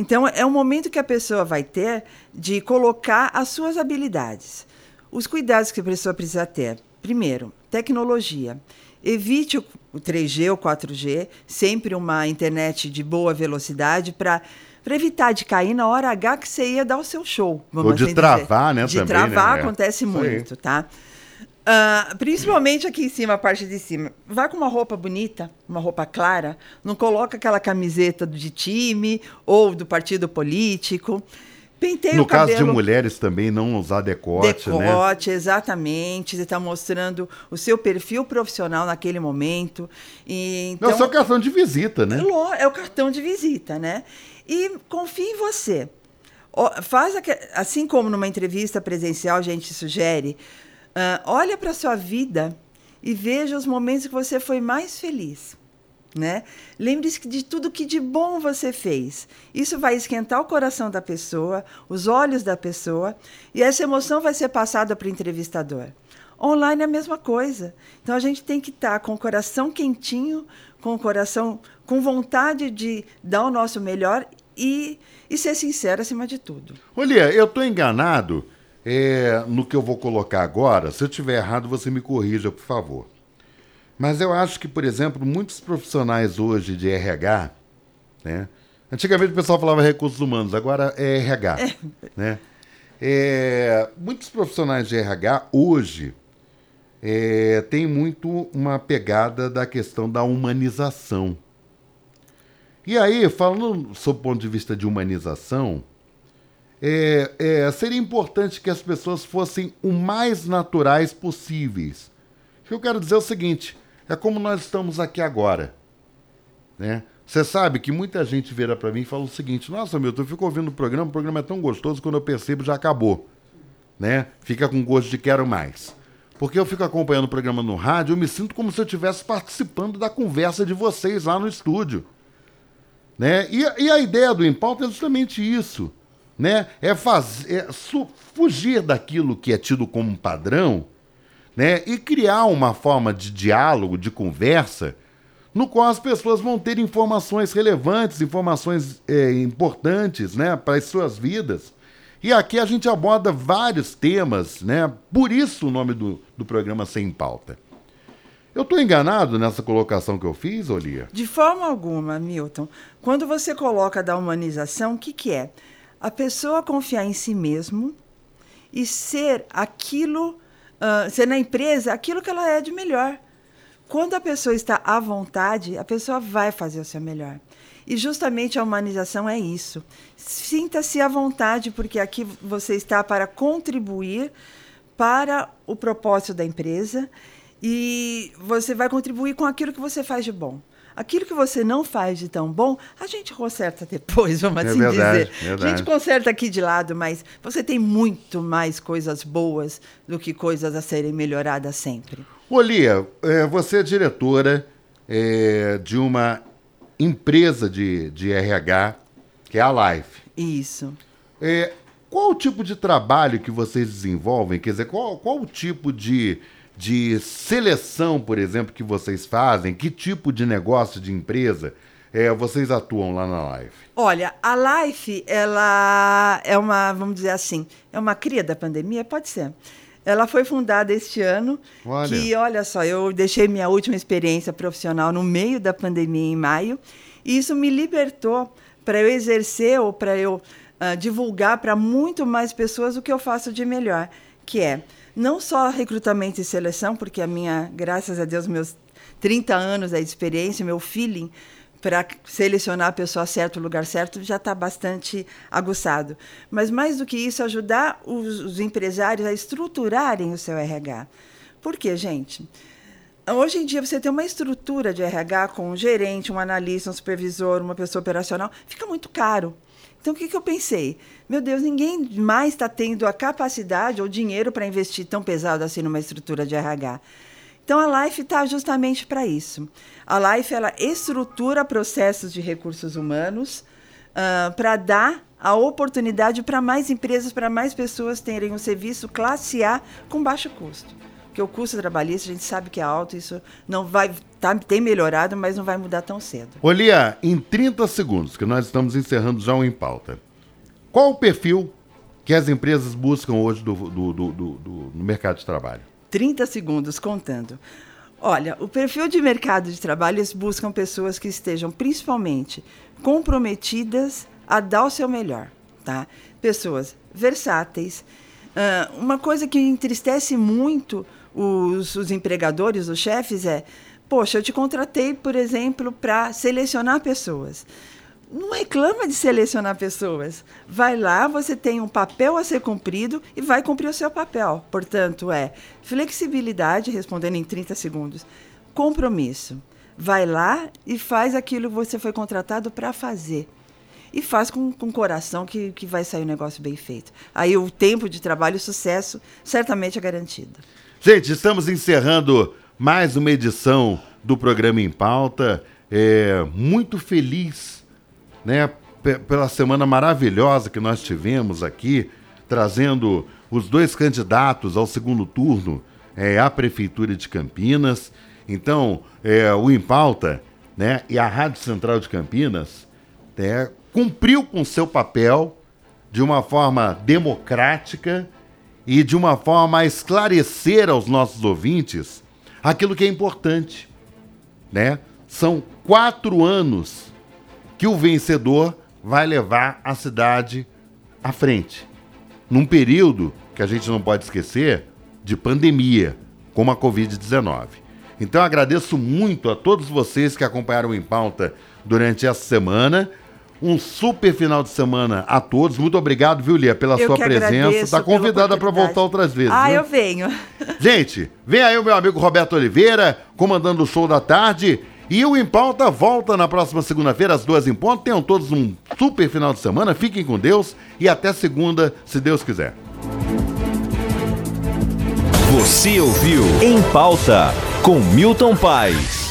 Então, 0.00 0.26
é 0.26 0.46
um 0.46 0.50
momento 0.50 0.88
que 0.88 0.98
a 0.98 1.04
pessoa 1.04 1.44
vai 1.44 1.62
ter 1.62 2.04
de 2.32 2.58
colocar 2.62 3.30
as 3.34 3.50
suas 3.50 3.76
habilidades. 3.76 4.66
Os 5.12 5.26
cuidados 5.26 5.70
que 5.70 5.80
a 5.82 5.84
pessoa 5.84 6.14
precisa 6.14 6.46
ter. 6.46 6.78
Primeiro, 7.02 7.52
tecnologia. 7.70 8.58
Evite 9.04 9.58
o 9.58 9.64
3G 9.94 10.50
ou 10.50 10.56
4G, 10.56 11.28
sempre 11.46 11.94
uma 11.94 12.26
internet 12.26 12.88
de 12.88 13.04
boa 13.04 13.34
velocidade 13.34 14.10
para 14.12 14.40
para 14.82 14.94
evitar 14.94 15.32
de 15.32 15.44
cair 15.44 15.74
na 15.74 15.86
hora 15.86 16.08
H 16.08 16.38
que 16.38 16.48
você 16.48 16.66
ia 16.66 16.86
dar 16.86 16.96
o 16.96 17.04
seu 17.04 17.22
show. 17.22 17.62
Ou 17.74 17.92
de 17.92 18.04
assim 18.04 18.14
travar, 18.14 18.74
né? 18.74 18.86
De 18.86 18.94
também, 18.94 19.06
travar 19.08 19.56
né? 19.56 19.60
acontece 19.60 20.06
muito, 20.06 20.56
tá? 20.56 20.86
Uh, 21.60 22.16
principalmente 22.16 22.86
aqui 22.86 23.04
em 23.04 23.08
cima, 23.08 23.34
a 23.34 23.38
parte 23.38 23.66
de 23.66 23.78
cima. 23.78 24.12
Vai 24.26 24.48
com 24.48 24.56
uma 24.56 24.68
roupa 24.68 24.96
bonita, 24.96 25.50
uma 25.68 25.78
roupa 25.78 26.06
clara. 26.06 26.56
Não 26.82 26.94
coloca 26.94 27.36
aquela 27.36 27.60
camiseta 27.60 28.26
de 28.26 28.50
time 28.50 29.20
ou 29.44 29.74
do 29.74 29.84
partido 29.84 30.28
político. 30.28 31.22
Penteia 31.78 32.14
no 32.14 32.24
o 32.24 32.26
cabelo. 32.26 32.58
caso 32.58 32.64
de 32.64 32.70
mulheres 32.70 33.18
também, 33.18 33.50
não 33.50 33.78
usar 33.78 34.02
decote, 34.02 34.46
decote 34.46 34.70
né? 34.70 34.86
Decote, 34.86 35.30
exatamente. 35.30 36.36
Você 36.36 36.42
está 36.42 36.60
mostrando 36.60 37.28
o 37.50 37.56
seu 37.56 37.78
perfil 37.78 38.24
profissional 38.24 38.84
naquele 38.84 39.18
momento. 39.18 39.88
E, 40.26 40.72
então, 40.74 40.88
não, 40.88 40.92
é 40.92 40.94
o 40.94 40.98
seu 40.98 41.08
cartão 41.08 41.38
de 41.38 41.48
visita, 41.48 42.04
né? 42.04 42.22
É 42.58 42.66
o 42.66 42.70
cartão 42.70 43.10
de 43.10 43.22
visita, 43.22 43.78
né? 43.78 44.04
E 44.46 44.72
confie 44.88 45.22
em 45.22 45.36
você. 45.36 45.88
Faz 46.82 47.14
assim 47.54 47.86
como 47.86 48.10
numa 48.10 48.26
entrevista 48.26 48.80
presencial 48.80 49.38
a 49.38 49.42
gente 49.42 49.72
sugere, 49.72 50.36
uh, 50.90 51.22
olha 51.24 51.56
para 51.56 51.70
a 51.70 51.74
sua 51.74 51.94
vida 51.94 52.56
e 53.02 53.14
veja 53.14 53.56
os 53.56 53.66
momentos 53.66 54.06
que 54.06 54.12
você 54.12 54.38
foi 54.38 54.60
mais 54.60 55.00
feliz. 55.00 55.58
Né? 56.16 56.42
Lembre-se 56.78 57.26
de 57.28 57.44
tudo 57.44 57.70
que 57.70 57.86
de 57.86 58.00
bom 58.00 58.40
você 58.40 58.72
fez. 58.72 59.28
Isso 59.54 59.78
vai 59.78 59.94
esquentar 59.94 60.40
o 60.40 60.44
coração 60.44 60.90
da 60.90 61.00
pessoa, 61.00 61.64
os 61.88 62.08
olhos 62.08 62.42
da 62.42 62.56
pessoa, 62.56 63.16
e 63.54 63.62
essa 63.62 63.84
emoção 63.84 64.20
vai 64.20 64.34
ser 64.34 64.48
passada 64.48 64.96
para 64.96 65.06
o 65.06 65.10
entrevistador. 65.10 65.92
Online 66.42 66.82
é 66.82 66.84
a 66.84 66.88
mesma 66.88 67.16
coisa. 67.16 67.74
Então 68.02 68.14
a 68.14 68.18
gente 68.18 68.42
tem 68.42 68.60
que 68.60 68.70
estar 68.70 68.98
tá 68.98 68.98
com 68.98 69.14
o 69.14 69.18
coração 69.18 69.70
quentinho, 69.70 70.46
com 70.80 70.94
o 70.94 70.98
coração 70.98 71.60
com 71.86 72.00
vontade 72.00 72.70
de 72.70 73.04
dar 73.22 73.44
o 73.44 73.50
nosso 73.50 73.80
melhor 73.80 74.26
e, 74.56 74.98
e 75.28 75.36
ser 75.36 75.54
sincero 75.54 76.02
acima 76.02 76.26
de 76.26 76.38
tudo. 76.38 76.74
Olha, 76.96 77.30
eu 77.32 77.44
estou 77.44 77.64
enganado 77.64 78.44
é, 78.84 79.44
no 79.46 79.64
que 79.64 79.76
eu 79.76 79.82
vou 79.82 79.96
colocar 79.96 80.42
agora. 80.42 80.90
Se 80.90 81.02
eu 81.02 81.08
estiver 81.08 81.36
errado, 81.36 81.68
você 81.68 81.90
me 81.90 82.00
corrija, 82.00 82.50
por 82.50 82.64
favor. 82.64 83.06
Mas 83.98 84.20
eu 84.20 84.32
acho 84.32 84.58
que, 84.58 84.66
por 84.66 84.84
exemplo, 84.84 85.24
muitos 85.26 85.60
profissionais 85.60 86.38
hoje 86.38 86.76
de 86.76 86.88
RH, 86.88 87.50
né? 88.24 88.48
Antigamente 88.90 89.32
o 89.32 89.34
pessoal 89.36 89.60
falava 89.60 89.82
recursos 89.82 90.20
humanos, 90.20 90.54
agora 90.54 90.94
é 90.96 91.18
RH, 91.18 91.56
é. 91.60 91.74
né? 92.16 92.38
É, 93.00 93.88
muitos 93.96 94.28
profissionais 94.28 94.88
de 94.88 94.96
RH 94.96 95.48
hoje 95.52 96.12
é, 97.02 97.62
têm 97.62 97.86
muito 97.86 98.48
uma 98.52 98.78
pegada 98.78 99.48
da 99.48 99.64
questão 99.64 100.10
da 100.10 100.22
humanização. 100.22 101.36
E 102.86 102.98
aí, 102.98 103.28
falando 103.28 103.94
sob 103.94 104.18
o 104.18 104.22
ponto 104.22 104.40
de 104.40 104.48
vista 104.48 104.76
de 104.76 104.86
humanização, 104.86 105.82
é, 106.82 107.30
é, 107.38 107.70
seria 107.72 107.98
importante 107.98 108.60
que 108.60 108.70
as 108.70 108.80
pessoas 108.80 109.24
fossem 109.24 109.74
o 109.82 109.92
mais 109.92 110.46
naturais 110.46 111.12
possíveis. 111.12 112.10
O 112.64 112.68
que 112.68 112.74
eu 112.74 112.80
quero 112.80 113.00
dizer 113.00 113.14
é 113.14 113.18
o 113.18 113.22
seguinte: 113.22 113.76
é 114.08 114.16
como 114.16 114.40
nós 114.40 114.60
estamos 114.60 114.98
aqui 114.98 115.20
agora. 115.20 115.74
Né? 116.78 117.02
Você 117.26 117.44
sabe 117.44 117.78
que 117.78 117.92
muita 117.92 118.24
gente 118.24 118.54
vira 118.54 118.74
para 118.74 118.90
mim 118.90 119.02
e 119.02 119.04
fala 119.04 119.24
o 119.24 119.28
seguinte: 119.28 119.70
Nossa, 119.70 119.98
Milton, 119.98 120.22
eu 120.22 120.26
fico 120.26 120.44
ouvindo 120.44 120.68
o 120.68 120.72
programa, 120.72 121.08
o 121.08 121.12
programa 121.12 121.40
é 121.40 121.42
tão 121.42 121.60
gostoso, 121.60 122.00
quando 122.00 122.14
eu 122.16 122.22
percebo 122.22 122.64
já 122.64 122.74
acabou. 122.74 123.28
Né? 123.98 124.28
Fica 124.40 124.66
com 124.66 124.82
gosto 124.82 125.10
de 125.10 125.18
quero 125.18 125.46
mais. 125.46 125.94
Porque 126.38 126.58
eu 126.58 126.64
fico 126.64 126.82
acompanhando 126.82 127.26
o 127.26 127.28
programa 127.28 127.62
no 127.62 127.76
rádio, 127.76 128.14
eu 128.14 128.16
me 128.16 128.26
sinto 128.26 128.54
como 128.54 128.72
se 128.72 128.80
eu 128.80 128.84
estivesse 128.86 129.22
participando 129.22 129.98
da 129.98 130.08
conversa 130.08 130.64
de 130.64 130.72
vocês 130.72 131.24
lá 131.24 131.38
no 131.38 131.46
estúdio. 131.46 132.06
Né? 133.18 133.46
E, 133.50 133.60
e 133.84 133.90
a 133.90 133.98
ideia 133.98 134.32
do 134.32 134.46
Impauta 134.46 134.84
é 134.84 134.86
justamente 134.86 135.42
isso. 135.42 135.92
Né? 136.40 136.66
É, 136.80 136.94
fazer, 136.94 137.52
é 137.54 137.72
fugir 137.72 138.80
daquilo 138.80 139.36
que 139.36 139.52
é 139.52 139.58
tido 139.58 139.86
como 139.86 140.16
padrão 140.16 140.86
né? 141.54 141.82
e 141.86 141.98
criar 141.98 142.46
uma 142.46 142.72
forma 142.72 143.12
de 143.12 143.30
diálogo, 143.30 143.98
de 143.98 144.10
conversa, 144.10 144.96
no 145.52 145.68
qual 145.68 145.88
as 145.88 146.00
pessoas 146.00 146.40
vão 146.40 146.58
ter 146.58 146.78
informações 146.78 147.52
relevantes, 147.52 148.22
informações 148.22 149.02
é, 149.06 149.32
importantes 149.32 150.34
né, 150.34 150.56
para 150.56 150.78
as 150.78 150.84
suas 150.84 151.18
vidas. 151.18 151.74
E 152.22 152.32
aqui 152.32 152.58
a 152.58 152.64
gente 152.64 152.88
aborda 152.88 153.30
vários 153.30 153.94
temas, 153.94 154.62
né? 154.62 154.90
Por 155.12 155.32
isso 155.32 155.68
o 155.68 155.70
nome 155.70 155.94
do, 155.94 156.20
do 156.36 156.44
programa 156.44 156.86
Sem 156.86 157.10
Pauta. 157.10 157.58
Eu 158.54 158.62
estou 158.62 158.80
enganado 158.80 159.38
nessa 159.38 159.62
colocação 159.62 160.18
que 160.18 160.26
eu 160.26 160.34
fiz, 160.34 160.68
Olia? 160.68 161.08
De 161.12 161.26
forma 161.26 161.66
alguma, 161.66 162.18
Milton. 162.18 162.68
Quando 163.00 163.26
você 163.26 163.54
coloca 163.54 164.02
da 164.02 164.16
humanização, 164.16 164.94
o 164.94 164.98
que, 164.98 165.12
que 165.12 165.32
é? 165.32 165.50
A 166.00 166.10
pessoa 166.10 166.62
confiar 166.62 167.04
em 167.04 167.12
si 167.12 167.34
mesmo 167.34 167.94
e 168.72 168.86
ser 168.86 169.44
aquilo, 169.50 170.38
uh, 170.80 171.10
ser 171.10 171.26
na 171.26 171.38
empresa 171.38 171.92
aquilo 171.92 172.22
que 172.22 172.30
ela 172.30 172.48
é 172.48 172.60
de 172.60 172.72
melhor. 172.72 173.18
Quando 173.86 174.14
a 174.14 174.20
pessoa 174.20 174.54
está 174.54 174.80
à 174.84 174.98
vontade, 174.98 175.76
a 175.76 175.84
pessoa 175.84 176.18
vai 176.18 176.52
fazer 176.52 176.80
o 176.80 176.84
seu 176.84 177.00
melhor. 177.00 177.38
E 177.86 177.96
justamente 177.96 178.58
a 178.58 178.62
humanização 178.62 179.28
é 179.28 179.38
isso. 179.38 179.84
Sinta-se 180.16 181.00
à 181.00 181.08
vontade, 181.08 181.70
porque 181.70 181.98
aqui 181.98 182.24
você 182.40 182.76
está 182.76 183.02
para 183.02 183.26
contribuir 183.26 184.32
para 184.96 185.50
o 185.66 185.74
propósito 185.74 186.34
da 186.34 186.44
empresa 186.44 187.10
e 187.62 188.32
você 188.38 188.74
vai 188.74 188.88
contribuir 188.88 189.34
com 189.34 189.44
aquilo 189.44 189.72
que 189.72 189.80
você 189.80 190.04
faz 190.04 190.24
de 190.24 190.32
bom. 190.32 190.60
Aquilo 190.96 191.24
que 191.24 191.34
você 191.34 191.62
não 191.64 191.84
faz 191.84 192.18
de 192.18 192.28
tão 192.28 192.50
bom, 192.50 192.76
a 193.00 193.06
gente 193.06 193.32
conserta 193.32 193.86
depois, 193.90 194.40
vamos 194.42 194.64
É 194.64 194.68
assim 194.68 194.78
verdade, 194.78 195.24
dizer. 195.24 195.44
verdade. 195.44 195.64
A 195.72 195.76
gente 195.76 195.84
conserta 195.86 196.30
aqui 196.30 196.48
de 196.50 196.60
lado, 196.60 196.94
mas 196.94 197.24
você 197.42 197.62
tem 197.62 197.78
muito 197.78 198.42
mais 198.42 198.78
coisas 198.80 199.22
boas 199.24 199.80
do 200.06 200.18
que 200.18 200.34
coisas 200.34 200.74
a 200.74 200.82
serem 200.82 201.12
melhoradas 201.12 201.76
sempre. 201.76 202.24
Olia, 202.48 203.06
é, 203.22 203.46
você 203.46 203.78
é 203.78 203.82
diretora 203.82 204.66
é, 205.08 205.78
de 205.78 205.96
uma 205.96 206.42
empresa 206.98 207.68
de, 207.70 208.10
de 208.10 208.32
RH, 208.32 208.96
que 209.48 209.58
é 209.58 209.62
a 209.62 209.94
Life. 209.94 210.20
Isso. 210.36 210.92
É, 211.40 211.72
qual 212.10 212.30
o 212.32 212.34
tipo 212.34 212.62
de 212.64 212.74
trabalho 212.76 213.38
que 213.40 213.50
vocês 213.50 213.88
desenvolvem? 213.88 214.58
Quer 214.58 214.70
dizer, 214.72 214.84
qual, 214.86 215.16
qual 215.18 215.40
o 215.40 215.46
tipo 215.46 215.92
de, 215.92 216.38
de 216.80 217.20
seleção, 217.20 218.18
por 218.18 218.38
exemplo, 218.38 218.72
que 218.72 218.82
vocês 218.82 219.26
fazem? 219.26 219.74
Que 219.74 219.90
tipo 219.90 220.32
de 220.32 220.46
negócio, 220.46 220.98
de 220.98 221.12
empresa 221.12 221.74
é, 222.10 222.30
vocês 222.30 222.70
atuam 222.70 223.14
lá 223.14 223.26
na 223.26 223.58
Life? 223.58 223.76
Olha, 223.94 224.32
a 224.42 224.84
Life, 224.86 225.22
ela 225.26 226.40
é 226.42 226.56
uma, 226.56 226.90
vamos 226.94 227.16
dizer 227.16 227.30
assim, 227.30 227.66
é 227.92 227.98
uma 227.98 228.14
cria 228.14 228.42
da 228.42 228.56
pandemia? 228.56 229.04
Pode 229.04 229.28
ser. 229.28 229.52
Ela 230.06 230.26
foi 230.26 230.42
fundada 230.42 230.90
este 230.90 231.20
ano. 231.20 231.60
Olha. 231.84 232.08
Que, 232.08 232.34
olha 232.34 232.64
só, 232.64 232.82
eu 232.82 233.12
deixei 233.12 233.46
minha 233.46 233.68
última 233.68 233.94
experiência 233.94 234.50
profissional 234.50 235.12
no 235.12 235.22
meio 235.22 235.60
da 235.60 235.74
pandemia, 235.74 236.32
em 236.32 236.36
maio, 236.36 236.78
e 237.22 237.36
isso 237.36 237.54
me 237.54 237.68
libertou 237.68 238.54
para 238.86 238.98
eu 239.02 239.06
exercer 239.06 239.78
ou 239.78 239.92
para 239.92 240.16
eu 240.16 240.40
ah, 240.80 240.94
divulgar 240.94 241.58
para 241.58 241.76
muito 241.76 242.24
mais 242.24 242.54
pessoas 242.54 242.96
o 242.96 243.02
que 243.02 243.12
eu 243.12 243.18
faço 243.18 243.52
de 243.52 243.66
melhor, 243.66 244.08
que 244.46 244.60
é 244.60 244.82
não 245.20 245.38
só 245.38 245.68
recrutamento 245.68 246.40
e 246.40 246.44
seleção, 246.44 246.96
porque 246.96 247.20
a 247.20 247.26
minha, 247.26 247.70
graças 247.74 248.18
a 248.18 248.24
Deus, 248.24 248.46
meus 248.46 248.74
30 249.20 249.54
anos 249.54 249.90
de 249.90 250.00
experiência, 250.00 250.64
meu 250.64 250.80
feeling 250.80 251.30
para 251.82 252.06
selecionar 252.24 252.88
a 252.88 252.92
pessoa 252.92 253.26
certa, 253.26 253.58
o 253.58 253.62
lugar 253.62 253.84
certo, 253.84 254.22
já 254.22 254.36
está 254.36 254.54
bastante 254.54 255.26
aguçado. 255.50 256.16
Mas 256.50 256.70
mais 256.70 256.98
do 256.98 257.06
que 257.06 257.18
isso, 257.18 257.42
ajudar 257.42 258.00
os, 258.06 258.40
os 258.40 258.60
empresários 258.60 259.26
a 259.26 259.32
estruturarem 259.32 260.32
o 260.32 260.38
seu 260.38 260.56
RH. 260.56 261.06
Por 261.60 261.76
quê, 261.76 261.96
gente? 261.96 262.48
Hoje 263.26 263.58
em 263.58 263.66
dia, 263.66 263.84
você 263.84 264.00
tem 264.00 264.10
uma 264.10 264.24
estrutura 264.24 264.92
de 264.92 265.02
RH 265.02 265.48
com 265.48 265.70
um 265.70 265.76
gerente, 265.76 266.32
um 266.32 266.38
analista, 266.38 266.90
um 266.90 266.94
supervisor, 266.94 267.60
uma 267.60 267.74
pessoa 267.74 268.00
operacional, 268.00 268.50
fica 268.66 268.86
muito 268.86 269.08
caro. 269.08 269.54
Então, 270.00 270.14
o 270.14 270.16
que, 270.16 270.28
que 270.28 270.36
eu 270.36 270.40
pensei? 270.40 270.96
Meu 271.28 271.40
Deus, 271.40 271.62
ninguém 271.62 272.08
mais 272.16 272.54
está 272.54 272.68
tendo 272.68 273.06
a 273.06 273.12
capacidade 273.12 274.00
ou 274.00 274.08
dinheiro 274.08 274.50
para 274.50 274.66
investir 274.66 275.06
tão 275.06 275.22
pesado 275.22 275.62
assim 275.62 275.82
numa 275.82 275.98
estrutura 275.98 276.46
de 276.46 276.54
RH. 276.54 277.00
Então, 277.64 277.78
a 277.78 278.04
Life 278.04 278.22
está 278.22 278.44
justamente 278.46 279.06
para 279.06 279.26
isso. 279.26 279.68
A 280.06 280.36
Life 280.36 280.52
ela 280.52 280.72
estrutura 280.78 281.64
processos 281.64 282.32
de 282.32 282.40
recursos 282.40 282.96
humanos 282.96 283.64
ah, 284.14 284.52
para 284.56 284.76
dar 284.76 285.24
a 285.38 285.54
oportunidade 285.54 286.42
para 286.42 286.60
mais 286.60 286.90
empresas, 286.90 287.32
para 287.32 287.48
mais 287.48 287.72
pessoas 287.72 288.20
terem 288.20 288.52
um 288.52 288.58
serviço 288.58 289.08
classe 289.08 289.62
A 289.62 289.80
com 290.08 290.22
baixo 290.22 290.50
custo. 290.50 290.94
Porque 291.30 291.40
o 291.40 291.46
custo 291.46 291.76
trabalhista 291.76 292.28
a 292.28 292.32
gente 292.32 292.42
sabe 292.42 292.68
que 292.70 292.80
é 292.80 292.82
alto, 292.82 293.16
isso 293.16 293.40
não 293.68 293.86
vai 293.86 294.10
tá, 294.40 294.52
tem 294.56 294.80
melhorado, 294.80 295.36
mas 295.36 295.56
não 295.56 295.62
vai 295.62 295.76
mudar 295.76 296.02
tão 296.02 296.18
cedo. 296.18 296.48
Olia, 296.60 297.16
em 297.22 297.38
30 297.38 297.86
segundos, 297.86 298.36
que 298.36 298.44
nós 298.44 298.66
estamos 298.66 298.96
encerrando 298.96 299.38
já 299.40 299.54
um 299.54 299.62
em 299.64 299.70
pauta, 299.70 300.18
qual 300.90 301.10
o 301.10 301.14
perfil 301.14 301.72
que 302.24 302.34
as 302.34 302.48
empresas 302.48 302.96
buscam 302.96 303.34
hoje 303.34 303.62
do, 303.62 303.74
do, 303.74 304.12
do, 304.12 304.32
do- 304.32 304.92
no 304.92 305.04
mercado 305.04 305.38
de 305.38 305.46
trabalho? 305.46 305.82
30 306.10 306.44
segundos 306.46 306.98
contando. 306.98 307.56
Olha, 308.20 308.56
o 308.58 308.66
perfil 308.66 309.06
de 309.06 309.22
mercado 309.22 309.70
de 309.70 309.80
trabalho, 309.80 310.18
eles 310.18 310.32
buscam 310.32 310.72
pessoas 310.72 311.16
que 311.18 311.28
estejam 311.28 311.70
principalmente 311.70 312.62
comprometidas 313.02 314.26
a 314.48 314.58
dar 314.58 314.84
o 314.84 314.90
seu 314.90 315.08
melhor, 315.08 315.48
tá? 315.84 316.06
Pessoas 316.40 316.96
versáteis. 317.14 318.04
Ah, 318.56 318.90
uma 318.98 319.16
coisa 319.18 319.46
que 319.46 319.58
entristece 319.60 320.36
muito 320.36 321.06
os, 321.34 321.94
os 321.96 322.10
empregadores, 322.10 322.88
os 322.88 322.98
chefes, 322.98 323.46
é: 323.46 323.64
poxa, 324.08 324.38
eu 324.38 324.42
te 324.42 324.52
contratei, 324.52 325.14
por 325.14 325.36
exemplo, 325.36 325.92
para 325.92 326.32
selecionar 326.32 327.00
pessoas 327.00 327.66
não 328.30 328.52
reclama 328.52 329.08
de 329.08 329.14
selecionar 329.14 329.76
pessoas. 329.76 330.44
Vai 330.66 330.96
lá, 330.96 331.26
você 331.26 331.56
tem 331.56 331.80
um 331.80 331.88
papel 331.88 332.36
a 332.36 332.44
ser 332.44 332.60
cumprido 332.60 333.20
e 333.34 333.40
vai 333.40 333.62
cumprir 333.62 333.88
o 333.88 333.92
seu 333.92 334.10
papel. 334.10 334.64
Portanto, 334.70 335.32
é 335.32 335.52
flexibilidade, 335.82 336.90
respondendo 336.90 337.34
em 337.34 337.44
30 337.44 337.74
segundos, 337.74 338.24
compromisso. 338.72 339.60
Vai 339.98 340.24
lá 340.24 340.70
e 340.86 340.98
faz 340.98 341.34
aquilo 341.34 341.68
que 341.68 341.74
você 341.74 341.98
foi 341.98 342.12
contratado 342.12 342.70
para 342.70 342.92
fazer. 342.92 343.48
E 344.12 344.22
faz 344.22 344.50
com, 344.50 344.72
com 344.72 344.90
coração 344.90 345.44
que, 345.44 345.72
que 345.72 345.86
vai 345.86 346.04
sair 346.04 346.22
um 346.22 346.26
negócio 346.26 346.62
bem 346.62 346.76
feito. 346.76 347.12
Aí 347.34 347.56
o 347.56 347.70
tempo 347.70 348.08
de 348.08 348.20
trabalho 348.20 348.54
e 348.54 348.56
o 348.56 348.60
sucesso 348.60 349.20
certamente 349.44 349.98
é 349.98 350.00
garantido. 350.00 350.58
Gente, 351.02 351.32
estamos 351.32 351.66
encerrando 351.66 352.54
mais 352.78 353.16
uma 353.16 353.30
edição 353.30 353.98
do 354.22 354.36
programa 354.36 354.82
em 354.82 354.90
pauta. 354.90 355.64
É, 355.90 356.44
muito 356.54 356.98
feliz, 356.98 357.82
né, 358.44 358.68
pe- 359.02 359.18
pela 359.18 359.48
semana 359.48 359.86
maravilhosa 359.86 360.68
que 360.68 360.78
nós 360.78 361.02
tivemos 361.02 361.62
aqui, 361.62 362.10
trazendo 362.46 363.26
os 363.50 363.66
dois 363.66 363.96
candidatos 363.96 364.76
ao 364.76 364.86
segundo 364.86 365.24
turno 365.24 365.82
é, 366.14 366.38
à 366.38 366.50
prefeitura 366.50 367.16
de 367.16 367.30
Campinas. 367.30 368.12
Então, 368.46 369.02
é, 369.24 369.54
o 369.54 369.70
Em 369.70 369.80
Pauta, 369.80 370.42
né, 370.76 371.00
e 371.08 371.18
a 371.18 371.26
Rádio 371.26 371.62
Central 371.62 371.98
de 371.98 372.10
Campinas, 372.10 372.86
né, 373.38 373.70
cumpriu 373.90 374.44
com 374.44 374.62
seu 374.66 374.86
papel 374.86 375.56
de 376.12 376.20
uma 376.22 376.42
forma 376.42 376.92
democrática 377.06 378.28
e 378.86 379.02
de 379.02 379.16
uma 379.16 379.36
forma 379.36 379.78
a 379.78 379.86
esclarecer 379.86 380.88
aos 380.88 381.06
nossos 381.06 381.44
ouvintes 381.44 382.22
aquilo 382.62 382.96
que 382.96 383.04
é 383.04 383.08
importante, 383.08 383.88
né? 384.72 384.98
São 385.26 385.62
quatro 385.84 386.44
anos 386.44 387.12
que 387.78 387.86
o 387.86 387.96
vencedor 387.96 388.76
vai 389.02 389.26
levar 389.26 389.80
a 389.84 389.94
cidade 389.94 390.66
à 391.22 391.32
frente, 391.32 391.86
num 392.50 392.66
período 392.66 393.32
que 393.54 393.62
a 393.62 393.66
gente 393.66 393.88
não 393.88 394.00
pode 394.00 394.24
esquecer 394.24 394.84
de 395.24 395.36
pandemia, 395.36 396.16
como 396.52 396.70
a 396.70 396.76
Covid-19. 396.76 397.68
Então 398.20 398.42
agradeço 398.42 398.98
muito 398.98 399.48
a 399.48 399.56
todos 399.56 399.88
vocês 399.88 400.36
que 400.36 400.44
acompanharam 400.44 400.94
Em 400.94 401.00
Pauta 401.00 401.54
durante 401.84 402.26
essa 402.26 402.42
semana. 402.42 403.10
Um 403.62 403.78
super 403.78 404.34
final 404.34 404.62
de 404.62 404.70
semana 404.70 405.24
a 405.28 405.40
todos. 405.40 405.76
Muito 405.76 405.98
obrigado, 405.98 406.42
viu, 406.42 406.56
Lia, 406.56 406.74
pela 406.74 406.98
Eu 406.98 407.06
sua 407.06 407.16
presença. 407.16 407.76
Está 407.76 408.02
convidada 408.02 408.56
para 408.56 408.70
voltar 408.70 409.02
outras 409.02 409.34
vezes. 409.34 409.52
Ah, 409.52 409.66
viu? 409.66 409.76
eu 409.76 409.84
venho. 409.84 410.28
Gente, 410.80 411.30
vem 411.46 411.62
aí 411.62 411.76
o 411.76 411.84
meu 411.84 411.94
amigo 411.94 412.18
Roberto 412.18 412.54
Oliveira, 412.54 413.18
comandando 413.36 413.82
o 413.82 413.86
show 413.86 414.08
da 414.08 414.20
tarde. 414.20 414.80
E 415.10 415.24
o 415.26 415.36
Em 415.36 415.44
Pauta 415.44 415.90
volta 415.90 416.36
na 416.36 416.46
próxima 416.46 416.82
segunda-feira, 416.82 417.34
às 417.34 417.44
duas 417.44 417.66
em 417.66 417.74
ponto. 417.74 418.04
Tenham 418.04 418.22
todos 418.22 418.52
um 418.52 418.74
super 418.96 419.28
final 419.28 419.52
de 419.52 419.58
semana. 419.58 419.92
Fiquem 419.92 420.24
com 420.24 420.38
Deus 420.38 420.76
e 421.00 421.08
até 421.08 421.32
segunda, 421.32 421.92
se 422.06 422.20
Deus 422.20 422.42
quiser. 422.44 422.74
Você 425.52 426.00
ouviu 426.00 426.44
Em 426.62 426.80
Pauta 426.92 427.52
com 427.82 427.98
Milton 427.98 428.54
Paes. 428.54 429.29